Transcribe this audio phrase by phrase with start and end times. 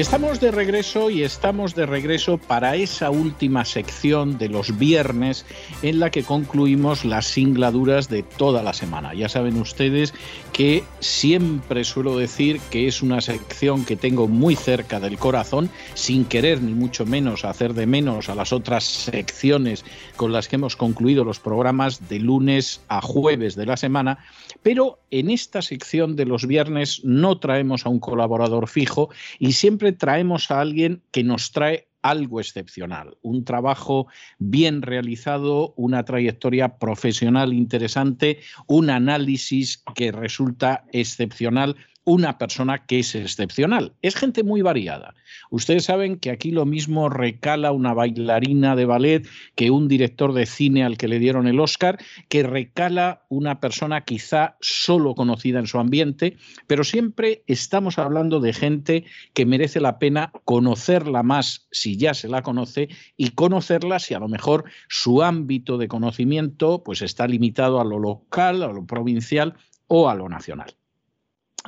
[0.00, 5.44] Estamos de regreso y estamos de regreso para esa última sección de los viernes
[5.82, 9.12] en la que concluimos las singladuras de toda la semana.
[9.12, 10.14] Ya saben ustedes
[10.54, 16.24] que siempre suelo decir que es una sección que tengo muy cerca del corazón, sin
[16.24, 19.84] querer ni mucho menos hacer de menos a las otras secciones
[20.16, 24.18] con las que hemos concluido los programas de lunes a jueves de la semana,
[24.62, 29.89] pero en esta sección de los viernes no traemos a un colaborador fijo y siempre
[29.92, 34.06] traemos a alguien que nos trae algo excepcional, un trabajo
[34.38, 43.14] bien realizado, una trayectoria profesional interesante, un análisis que resulta excepcional una persona que es
[43.14, 43.94] excepcional.
[44.02, 45.14] Es gente muy variada.
[45.50, 50.46] Ustedes saben que aquí lo mismo recala una bailarina de ballet que un director de
[50.46, 55.66] cine al que le dieron el Oscar, que recala una persona quizá solo conocida en
[55.66, 61.96] su ambiente, pero siempre estamos hablando de gente que merece la pena conocerla más si
[61.96, 67.02] ya se la conoce y conocerla si a lo mejor su ámbito de conocimiento pues
[67.02, 69.54] está limitado a lo local, a lo provincial
[69.86, 70.79] o a lo nacional.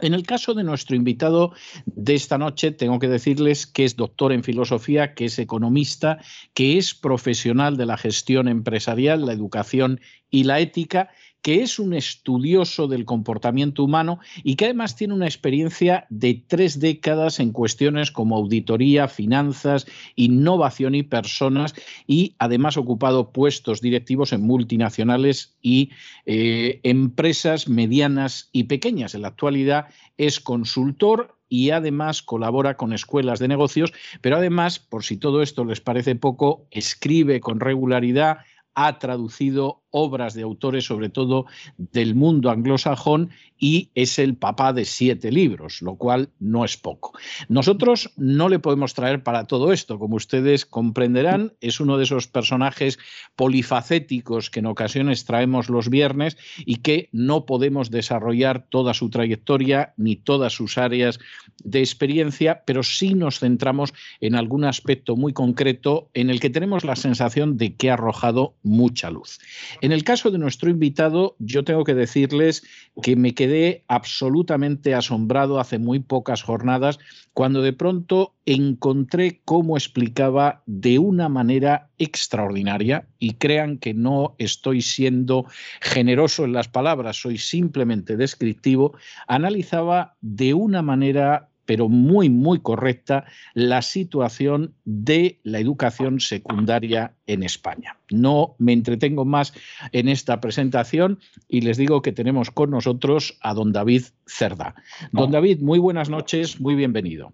[0.00, 1.52] En el caso de nuestro invitado
[1.84, 6.18] de esta noche, tengo que decirles que es doctor en filosofía, que es economista,
[6.54, 10.00] que es profesional de la gestión empresarial, la educación
[10.30, 11.10] y la ética
[11.42, 16.78] que es un estudioso del comportamiento humano y que además tiene una experiencia de tres
[16.78, 21.74] décadas en cuestiones como auditoría, finanzas, innovación y personas,
[22.06, 25.90] y además ocupado puestos directivos en multinacionales y
[26.26, 29.14] eh, empresas medianas y pequeñas.
[29.14, 29.86] En la actualidad
[30.16, 35.64] es consultor y además colabora con escuelas de negocios, pero además, por si todo esto
[35.64, 38.38] les parece poco, escribe con regularidad,
[38.74, 44.84] ha traducido obras de autores, sobre todo del mundo anglosajón, y es el papá de
[44.84, 47.12] siete libros, lo cual no es poco.
[47.48, 52.26] Nosotros no le podemos traer para todo esto, como ustedes comprenderán, es uno de esos
[52.26, 52.98] personajes
[53.36, 56.36] polifacéticos que en ocasiones traemos los viernes
[56.66, 61.20] y que no podemos desarrollar toda su trayectoria ni todas sus áreas
[61.62, 66.84] de experiencia, pero sí nos centramos en algún aspecto muy concreto en el que tenemos
[66.84, 69.38] la sensación de que ha arrojado mucha luz.
[69.82, 72.62] En el caso de nuestro invitado, yo tengo que decirles
[73.02, 77.00] que me quedé absolutamente asombrado hace muy pocas jornadas
[77.34, 84.82] cuando de pronto encontré cómo explicaba de una manera extraordinaria, y crean que no estoy
[84.82, 85.46] siendo
[85.80, 93.24] generoso en las palabras, soy simplemente descriptivo, analizaba de una manera pero muy, muy correcta,
[93.54, 97.96] la situación de la educación secundaria en España.
[98.10, 99.54] No me entretengo más
[99.92, 101.18] en esta presentación
[101.48, 104.74] y les digo que tenemos con nosotros a don David Cerda.
[105.12, 107.32] Don David, muy buenas noches, muy bienvenido.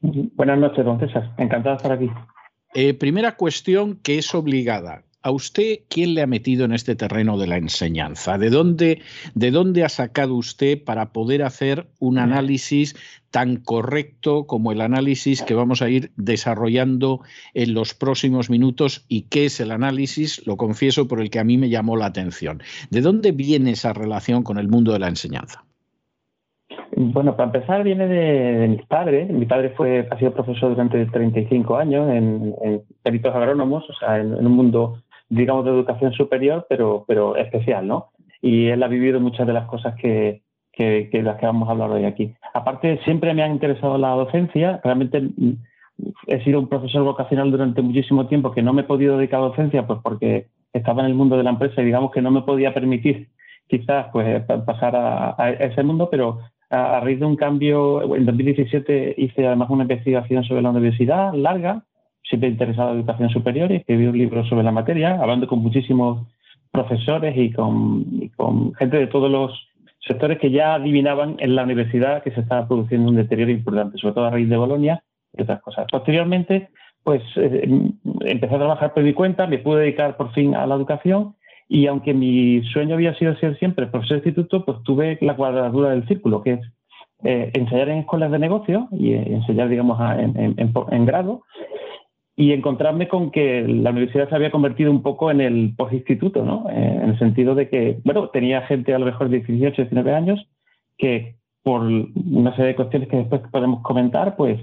[0.00, 1.34] Buenas noches, don César.
[1.38, 2.10] Encantado de estar aquí.
[2.74, 5.02] Eh, primera cuestión que es obligada.
[5.20, 8.38] ¿A usted quién le ha metido en este terreno de la enseñanza?
[8.38, 9.02] ¿De dónde,
[9.34, 12.94] ¿De dónde ha sacado usted para poder hacer un análisis
[13.32, 17.20] tan correcto como el análisis que vamos a ir desarrollando
[17.52, 19.06] en los próximos minutos?
[19.08, 20.46] ¿Y qué es el análisis?
[20.46, 22.62] Lo confieso por el que a mí me llamó la atención.
[22.90, 25.64] ¿De dónde viene esa relación con el mundo de la enseñanza?
[26.94, 29.24] Bueno, para empezar viene de, mi padre.
[29.24, 34.18] Mi padre fue, ha sido profesor durante 35 años en, en peritos agrónomos, o sea,
[34.20, 38.08] en un mundo digamos, de educación superior, pero, pero especial, ¿no?
[38.40, 40.42] Y él ha vivido muchas de las cosas que,
[40.72, 42.34] que, las que vamos a hablar hoy aquí.
[42.54, 44.80] Aparte, siempre me ha interesado la docencia.
[44.84, 45.52] Realmente mm,
[46.28, 49.48] he sido un profesor vocacional durante muchísimo tiempo que no me he podido dedicar a
[49.48, 52.42] docencia pues porque estaba en el mundo de la empresa y digamos que no me
[52.42, 53.28] podía permitir
[53.66, 56.38] quizás pues pasar a, a ese mundo, pero
[56.70, 61.84] a, raíz de un cambio, en 2017 hice además una investigación sobre la universidad larga
[62.28, 66.26] siempre interesado en educación superior y escribí un libro sobre la materia, hablando con muchísimos
[66.70, 69.68] profesores y con, gente de todos los
[70.00, 74.14] sectores que ya adivinaban en la universidad que se estaba produciendo un deterioro importante, sobre
[74.14, 75.02] todo a raíz de Bolonia
[75.36, 75.86] y otras cosas.
[75.90, 76.68] Posteriormente,
[77.02, 77.68] pues eh,
[78.20, 81.34] empecé a trabajar por mi cuenta, me pude dedicar por fin a la educación
[81.68, 85.90] y aunque mi sueño había sido ser siempre profesor de instituto, pues tuve la cuadratura
[85.90, 86.60] del círculo, que es
[87.24, 91.42] eh, enseñar en escuelas de negocio y eh, enseñar, digamos, en, grado
[92.38, 96.70] y encontrarme con que la universidad se había convertido un poco en el postinstituto, ¿no?
[96.70, 100.14] Eh, en el sentido de que, bueno, tenía gente a lo mejor de 18, 19
[100.14, 100.46] años
[100.96, 104.60] que por una serie de cuestiones que después podemos comentar, pues,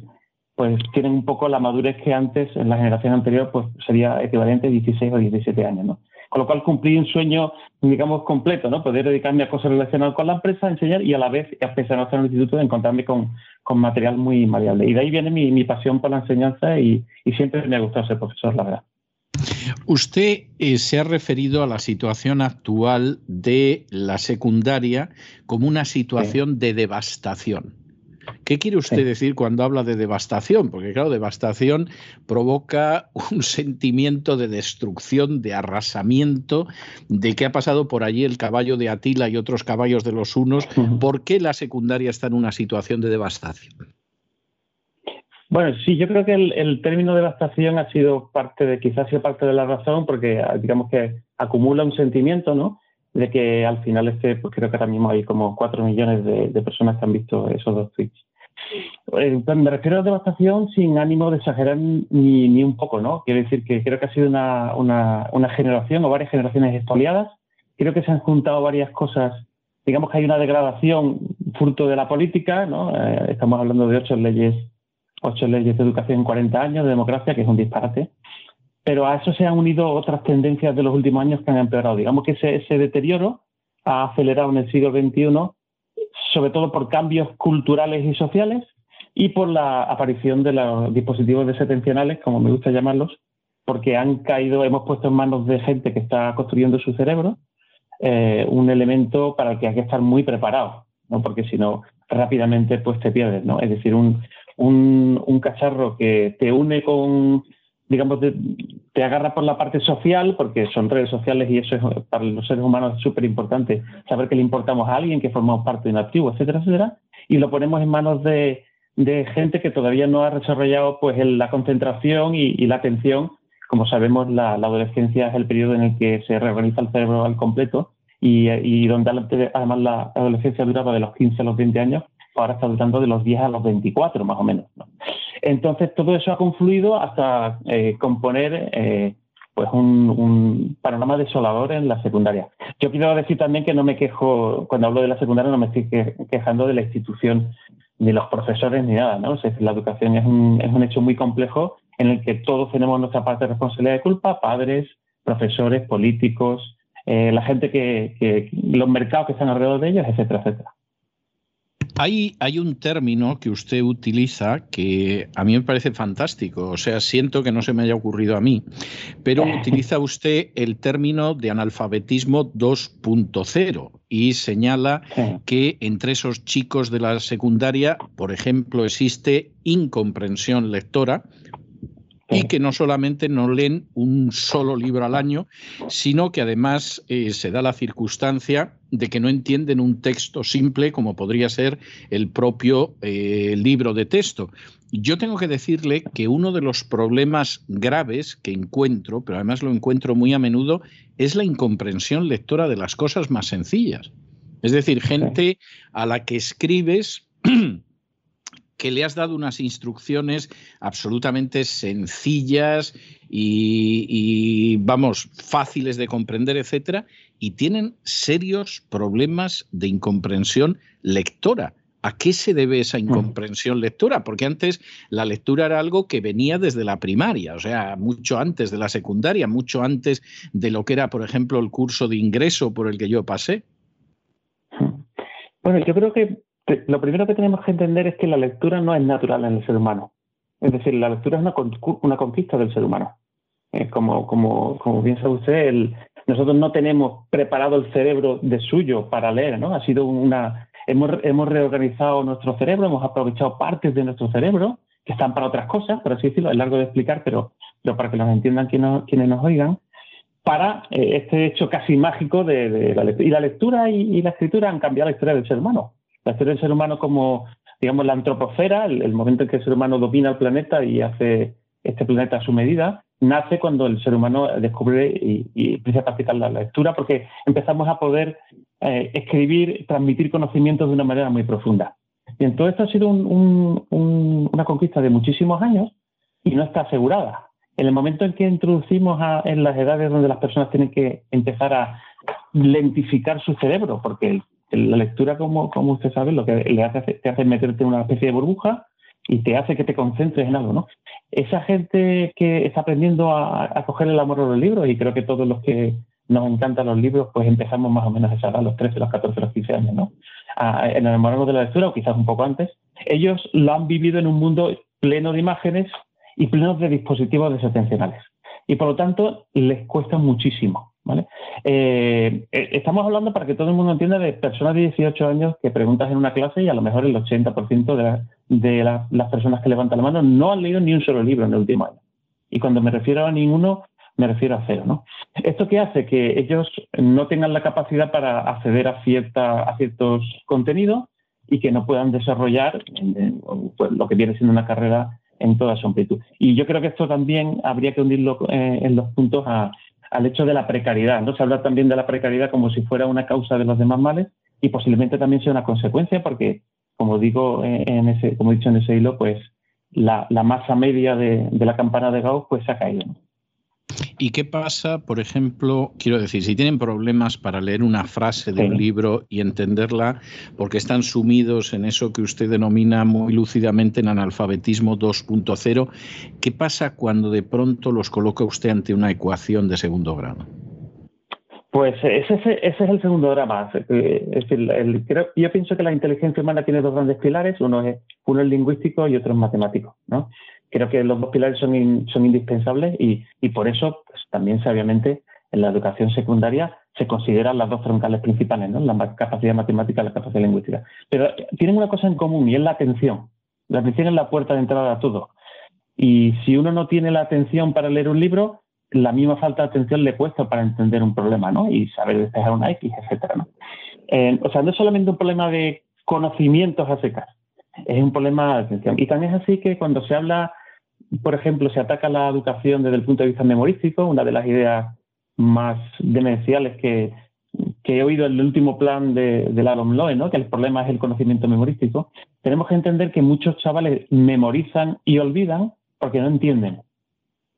[0.55, 4.67] pues tienen un poco la madurez que antes, en la generación anterior, pues sería equivalente
[4.67, 5.99] a 16 o 17 años, ¿no?
[6.29, 8.83] Con lo cual cumplí un sueño, digamos, completo, ¿no?
[8.83, 11.91] Poder dedicarme a cosas relacionadas con la empresa, enseñar y a la vez, a pesar
[11.91, 13.31] de no estar en el instituto, encontrarme con,
[13.63, 14.87] con material muy variable.
[14.89, 17.79] Y de ahí viene mi, mi pasión por la enseñanza y, y, siempre me ha
[17.79, 18.83] gustado ser profesor, la verdad.
[19.85, 25.09] Usted eh, se ha referido a la situación actual de la secundaria
[25.45, 27.84] como una situación de devastación.
[28.43, 30.69] ¿Qué quiere usted decir cuando habla de devastación?
[30.69, 31.89] Porque claro, devastación
[32.27, 36.67] provoca un sentimiento de destrucción, de arrasamiento,
[37.09, 40.35] de que ha pasado por allí el caballo de Atila y otros caballos de los
[40.35, 40.67] unos.
[40.99, 43.95] ¿Por qué la secundaria está en una situación de devastación?
[45.49, 49.21] Bueno, sí, yo creo que el, término devastación ha sido parte de, quizás ha sido
[49.21, 52.79] parte de la razón, porque digamos que acumula un sentimiento, ¿no?
[53.15, 56.61] De que al final este, pues creo que ahora mismo hay como 4 millones de,
[56.61, 58.25] personas que han visto esos dos tweets.
[59.17, 63.23] Eh, me refiero a devastación sin ánimo de exagerar ni, ni, un poco, ¿no?
[63.25, 67.31] Quiero decir que creo que ha sido una, una, una generación o varias generaciones expoliadas.
[67.77, 69.33] Creo que se han juntado varias cosas.
[69.85, 71.19] Digamos que hay una degradación
[71.57, 72.91] fruto de la política, ¿no?
[72.97, 74.55] Eh, estamos hablando de ocho leyes,
[75.21, 78.09] ocho leyes de educación en 40 años de democracia, que es un disparate
[78.85, 81.95] pero a eso se han unido otras tendencias de los últimos años que han empeorado.
[81.95, 83.41] Digamos que ese, deterioro
[83.83, 85.25] ha acelerado en el siglo XXI,
[86.31, 88.63] sobre todo por cambios culturales y sociales
[89.15, 93.17] y por la aparición de los dispositivos desatencionales, como me gusta llamarlos,
[93.65, 97.39] porque han caído, hemos puesto en manos de gente que está construyendo su cerebro
[97.99, 101.23] eh, un elemento para el que hay que estar muy preparado, ¿no?
[101.23, 103.43] porque si no, rápidamente pues te pierdes.
[103.45, 103.59] ¿no?
[103.59, 104.21] Es decir, un,
[104.57, 107.43] un cacharro que te une con
[107.87, 112.23] digamos, te, agarra por la parte social, porque son redes sociales y eso es para
[112.23, 115.93] los seres humanos súper importante, saber que le importamos a alguien, que formamos parte de
[115.93, 116.97] un activo, etcétera, etcétera,
[117.27, 118.63] y lo ponemos en manos de,
[119.33, 123.31] gente que todavía no ha desarrollado pues la concentración y, la atención.
[123.67, 127.35] Como sabemos, la, adolescencia es el periodo en el que se reorganiza el cerebro al
[127.35, 127.91] completo
[128.21, 132.03] y, y donde además la adolescencia duraba de los 15 a los 20 años,
[132.35, 134.65] ahora está durando de los 10 a los 24 más o menos.
[135.41, 139.15] Entonces, todo eso ha confluido hasta eh, componer eh,
[139.53, 142.47] pues un, panorama desolador en la secundaria.
[142.79, 145.67] Yo quiero decir también que no me quejo, cuando hablo de la secundaria, no me
[145.67, 145.89] estoy
[146.29, 147.51] quejando de la institución,
[147.97, 149.17] ni los profesores, ni nada.
[149.17, 149.39] ¿no?
[149.59, 153.23] la educación es un, es un hecho muy complejo en el que todos tenemos nuestra
[153.23, 154.89] parte de responsabilidad de culpa, padres,
[155.23, 160.39] profesores, políticos, eh, la gente que, que, los mercados que están alrededor de ellos, etcétera,
[160.39, 160.73] etcétera.
[161.97, 166.99] Hay, hay, un término que usted utiliza que a mí me parece fantástico, o sea,
[166.99, 168.63] siento que no se me haya ocurrido a mí,
[169.23, 175.01] pero utiliza usted el término de analfabetismo 2.0 y señala
[175.45, 181.23] que entre esos chicos de la secundaria, por ejemplo, existe incomprensión lectora,
[182.29, 185.47] y que no solamente no leen un solo libro al año,
[185.89, 190.91] sino que además eh, se da la circunstancia de que no entienden un texto simple
[190.91, 191.77] como podría ser
[192.09, 194.49] el propio eh, libro de texto.
[194.91, 199.71] Yo tengo que decirle que uno de los problemas graves que encuentro, pero además lo
[199.71, 200.81] encuentro muy a menudo,
[201.17, 204.11] es la incomprensión lectora de las cosas más sencillas.
[204.63, 205.59] Es decir, gente
[205.91, 207.27] a la que escribes
[208.77, 212.93] que le has dado unas instrucciones absolutamente sencillas
[213.29, 217.05] y, vamos, fáciles de comprender, etcétera,
[217.39, 221.73] y tienen serios problemas de incomprensión lectora.
[222.01, 224.23] ¿A qué se debe esa incomprensión lectora?
[224.23, 224.79] Porque antes
[225.09, 228.89] la lectura era algo que venía desde la primaria, o sea, mucho antes de la
[228.89, 230.21] secundaria, mucho antes
[230.53, 233.63] de lo que era, por ejemplo, el curso de ingreso por el que yo pasé.
[235.63, 236.43] Bueno, yo creo que
[236.87, 239.65] lo primero que tenemos que entender es que la lectura no es natural en el
[239.65, 240.11] ser humano.
[240.61, 241.53] Es decir, la lectura es una,
[242.01, 243.17] una conquista del ser humano.
[243.71, 245.89] Eh, como, como, como bien sabe usted,
[246.27, 249.75] nosotros no tenemos preparado el cerebro de suyo para leer, ¿no?
[249.75, 250.69] Ha sido una.
[250.87, 255.67] Hemos, hemos reorganizado nuestro cerebro, hemos aprovechado partes de nuestro cerebro que están para otras
[255.67, 257.51] cosas, por así decirlo, es largo de explicar, pero,
[257.83, 259.77] pero para que nos entiendan quienes nos, quienes nos oigan.
[260.43, 263.27] para eh, este hecho casi mágico de, la lectura.
[263.27, 265.93] Y la lectura y, la escritura han cambiado la historia del ser humano.
[266.25, 267.45] La historia del ser humano como,
[267.79, 271.55] digamos, la antroposfera, el, momento en que el ser humano domina el planeta y hace
[271.83, 276.35] este planeta a su medida, nace cuando el ser humano descubre y, empieza a practicar
[276.35, 278.39] la lectura, porque empezamos a poder
[278.81, 281.95] eh, escribir, transmitir conocimientos de una manera muy profunda.
[282.39, 285.91] Bien, todo esto ha sido una conquista de muchísimos años
[286.43, 287.47] y no está asegurada.
[287.77, 291.73] En el momento en que introducimos en las edades donde las personas tienen que empezar
[291.73, 292.01] a
[292.53, 294.41] lentificar su cerebro, porque
[294.71, 298.01] la lectura, como, como usted sabe, lo que le hace, te hace meterte en una
[298.01, 298.87] especie de burbuja
[299.27, 300.87] y te hace que te concentres en algo, ¿no?
[301.31, 305.13] Esa gente que está aprendiendo a, a coger el amor a los libros, y creo
[305.13, 305.95] que todos los que
[306.27, 309.09] nos encantan los libros, pues empezamos más o menos a esa edad, los 13, los
[309.09, 310.11] 14, los 15 años, ¿no?
[310.55, 312.69] A, en enamorarnos de la lectura, o quizás un poco antes.
[313.05, 315.91] Ellos lo han vivido en un mundo pleno de imágenes
[316.35, 318.23] y pleno de dispositivos desatencionales.
[318.67, 320.93] Y por lo tanto, les cuesta muchísimo.
[321.05, 321.27] ¿vale?
[321.63, 325.55] Eh, eh, estamos hablando para que todo el mundo entienda de personas de 18 años
[325.61, 329.61] que preguntas en una clase y a lo mejor el 80% de, de las personas
[329.61, 331.99] que levantan la mano no han leído ni un solo libro en el último año.
[332.49, 333.83] Y cuando me refiero a ninguno,
[334.17, 335.03] me refiero a cero.
[335.43, 336.05] ¿Esto qué hace?
[336.05, 341.05] Que ellos no tengan la capacidad para acceder a, cierta, a ciertos contenidos
[341.47, 342.83] y que no puedan desarrollar
[343.77, 346.19] pues, lo que viene siendo una carrera en toda su amplitud.
[346.39, 349.45] Y yo creo que esto también habría que unirlo eh, en los puntos
[350.15, 351.21] al hecho de la precariedad.
[351.21, 351.35] ¿no?
[351.35, 354.27] Se habla también de la precariedad como si fuera una causa de los demás males
[354.61, 356.63] y posiblemente también sea una consecuencia porque,
[356.97, 359.41] como digo, eh, en ese, como he dicho en ese hilo, pues
[359.91, 363.05] la, masa media de, de, la campana de Gauss pues se ha caído.
[364.17, 368.65] ¿Y qué pasa, por ejemplo, quiero decir, si tienen problemas para leer una frase de
[368.65, 370.21] un libro y entenderla
[370.57, 375.89] porque están sumidos en eso que usted denomina muy lúcidamente en analfabetismo 2.0,
[376.39, 380.45] ¿qué pasa cuando de pronto los coloca usted ante una ecuación de segundo grado?
[381.75, 383.69] Pues ese, es el segundo drama.
[383.89, 384.45] Es
[385.35, 389.09] yo pienso que la inteligencia humana tiene dos grandes pilares, uno es, uno es lingüístico
[389.09, 389.97] y otro es matemático.
[390.07, 390.29] ¿no?
[390.69, 395.61] Creo que los dos pilares son, son indispensables y, por eso pues, también sabiamente en
[395.61, 398.79] la educación secundaria se consideran las dos troncales principales, ¿no?
[398.79, 400.83] la capacidad matemática y la capacidad lingüística.
[401.09, 403.29] Pero tienen una cosa en común y es la atención.
[403.67, 405.29] La atención es la puerta de entrada a todo.
[405.97, 409.69] Y si uno no tiene la atención para leer un libro, la misma falta de
[409.69, 411.69] atención le cuesta para entender un problema, ¿no?
[411.69, 413.47] Y saber despejar una X, etcétera, ¿no?
[414.07, 417.27] Eh, o sea, no es solamente un problema de conocimientos a secas,
[417.85, 418.95] es un problema de atención.
[418.97, 420.53] Y también es así que cuando se habla
[421.21, 424.45] por ejemplo, se ataca la educación desde el punto de vista memorístico, una de las
[424.45, 424.97] ideas
[425.37, 427.13] más demenciales que,
[427.83, 430.29] he oído en el último plan de, de la ¿no?
[430.29, 435.19] que el problema es el conocimiento memorístico, tenemos que entender que muchos chavales memorizan y
[435.19, 436.81] olvidan porque no entienden.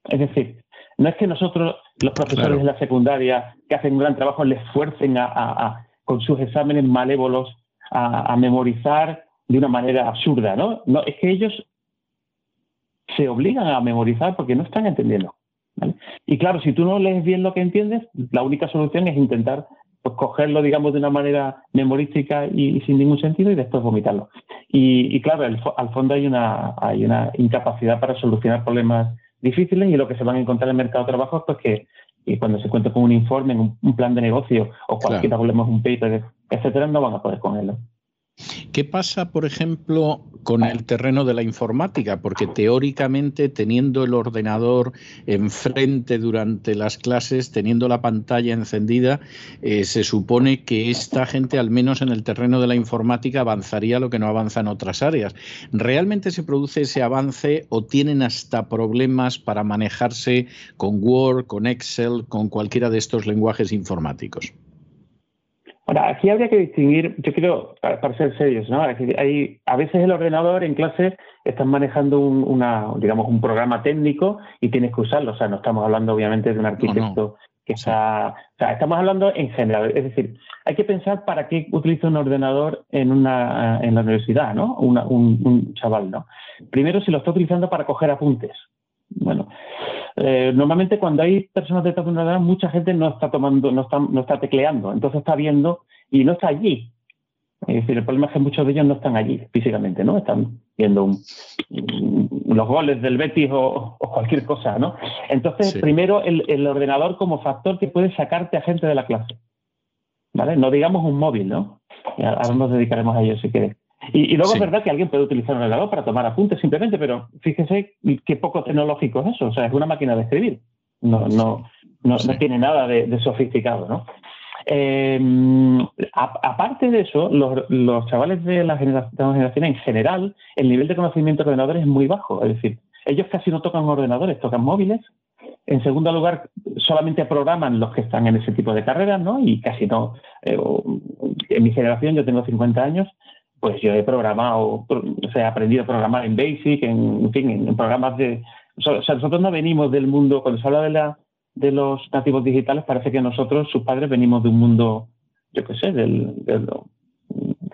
[0.05, 0.61] Es decir,
[0.97, 4.61] no es que nosotros, los profesores de la secundaria, que hacen un gran trabajo, les
[4.71, 7.55] fuercen a, con sus exámenes malévolos
[7.89, 10.81] a, memorizar de una manera absurda, ¿no?
[10.85, 11.65] No, es que ellos
[13.15, 15.33] se obligan a memorizar porque no están entendiendo.
[16.25, 19.67] Y claro, si tú no lees bien lo que entiendes, la única solución es intentar
[20.01, 24.29] pues, cogerlo, digamos, de una manera memorística y, sin ningún sentido y después vomitarlo.
[24.69, 30.07] Y, claro, al, fondo hay una, hay una incapacidad para solucionar problemas difíciles y lo
[30.07, 31.87] que se van a encontrar en el mercado de trabajo es pues, que
[32.27, 35.81] y cuando se cuenta con un informe, un, plan de negocio o cualquier problema, un
[35.81, 37.71] paper, etcétera, no van a poder con él.
[38.77, 42.21] ¿Qué pasa, por ejemplo, con el terreno de la informática?
[42.21, 44.93] Porque teóricamente, teniendo el ordenador
[45.25, 49.19] enfrente durante las clases, teniendo la pantalla encendida,
[49.63, 53.99] eh, se supone que esta gente, al menos en el terreno de la informática, avanzaría
[53.99, 55.33] lo que no avanza en otras áreas.
[55.71, 60.45] ¿Realmente se produce ese avance o tienen hasta problemas para manejarse
[60.77, 64.53] con Word, con Excel, con cualquiera de estos lenguajes informáticos?
[65.87, 68.81] Ahora, aquí habría que distinguir, yo creo, para ser serios, ¿no?
[68.81, 74.37] Hay, a veces el ordenador en clase estás manejando un, una, digamos, un programa técnico
[74.59, 75.31] y tienes que usarlo.
[75.31, 78.35] O sea, no estamos hablando obviamente de un arquitecto que está.
[78.55, 79.93] O sea, estamos hablando en general.
[79.95, 84.53] Es decir, hay que pensar para qué utiliza un ordenador en una en la universidad,
[84.53, 84.75] ¿no?
[84.75, 86.25] un, un chaval, ¿no?
[86.69, 88.51] Primero, si lo está utilizando para coger apuntes.
[89.09, 89.47] Bueno,
[90.17, 93.81] eh, normalmente cuando hay personas detrás de una edad, mucha gente no está tomando, no
[93.81, 96.91] está, no está tecleando, entonces está viendo y no está allí.
[97.67, 100.17] Es decir, el problema es que muchos de ellos no están allí físicamente, ¿no?
[100.17, 101.11] Están viendo
[101.69, 104.95] los goles del Betis o, cualquier cosa, ¿no?
[105.29, 109.37] Entonces, primero el, el, ordenador como factor que puede sacarte a gente de la clase,
[110.33, 110.55] ¿vale?
[110.55, 111.81] No digamos un móvil, ¿no?
[112.17, 113.75] Ahora nos dedicaremos a ello si quieres.
[114.13, 117.27] Y, luego es verdad que alguien puede utilizar un ordenador para tomar apuntes simplemente, pero
[117.41, 117.95] fíjese
[118.25, 119.47] qué poco tecnológico es eso.
[119.47, 120.59] O sea, es una máquina de escribir.
[121.01, 121.69] No, no,
[122.03, 124.05] no, tiene nada de, sofisticado, ¿no?
[124.65, 125.19] Eh,
[126.13, 131.51] aparte de eso, los, chavales de la, generación, en general, el nivel de conocimiento de
[131.51, 132.43] ordenadores es muy bajo.
[132.43, 135.01] Es decir, ellos casi no tocan ordenadores, tocan móviles.
[135.65, 139.39] En segundo lugar, solamente programan los que están en ese tipo de carreras, ¿no?
[139.39, 140.15] Y casi no.
[140.41, 140.57] Eh,
[141.49, 143.07] en mi generación, yo tengo 50 años,
[143.59, 147.75] pues yo he programado, o sea, he aprendido a programar en Basic, en, fin, en
[147.75, 148.43] programas de...
[148.77, 151.17] O sea, nosotros no venimos del mundo, cuando se habla de, la,
[151.55, 155.07] de los nativos digitales, parece que nosotros, sus padres, venimos de un mundo,
[155.51, 156.35] yo qué sé, del,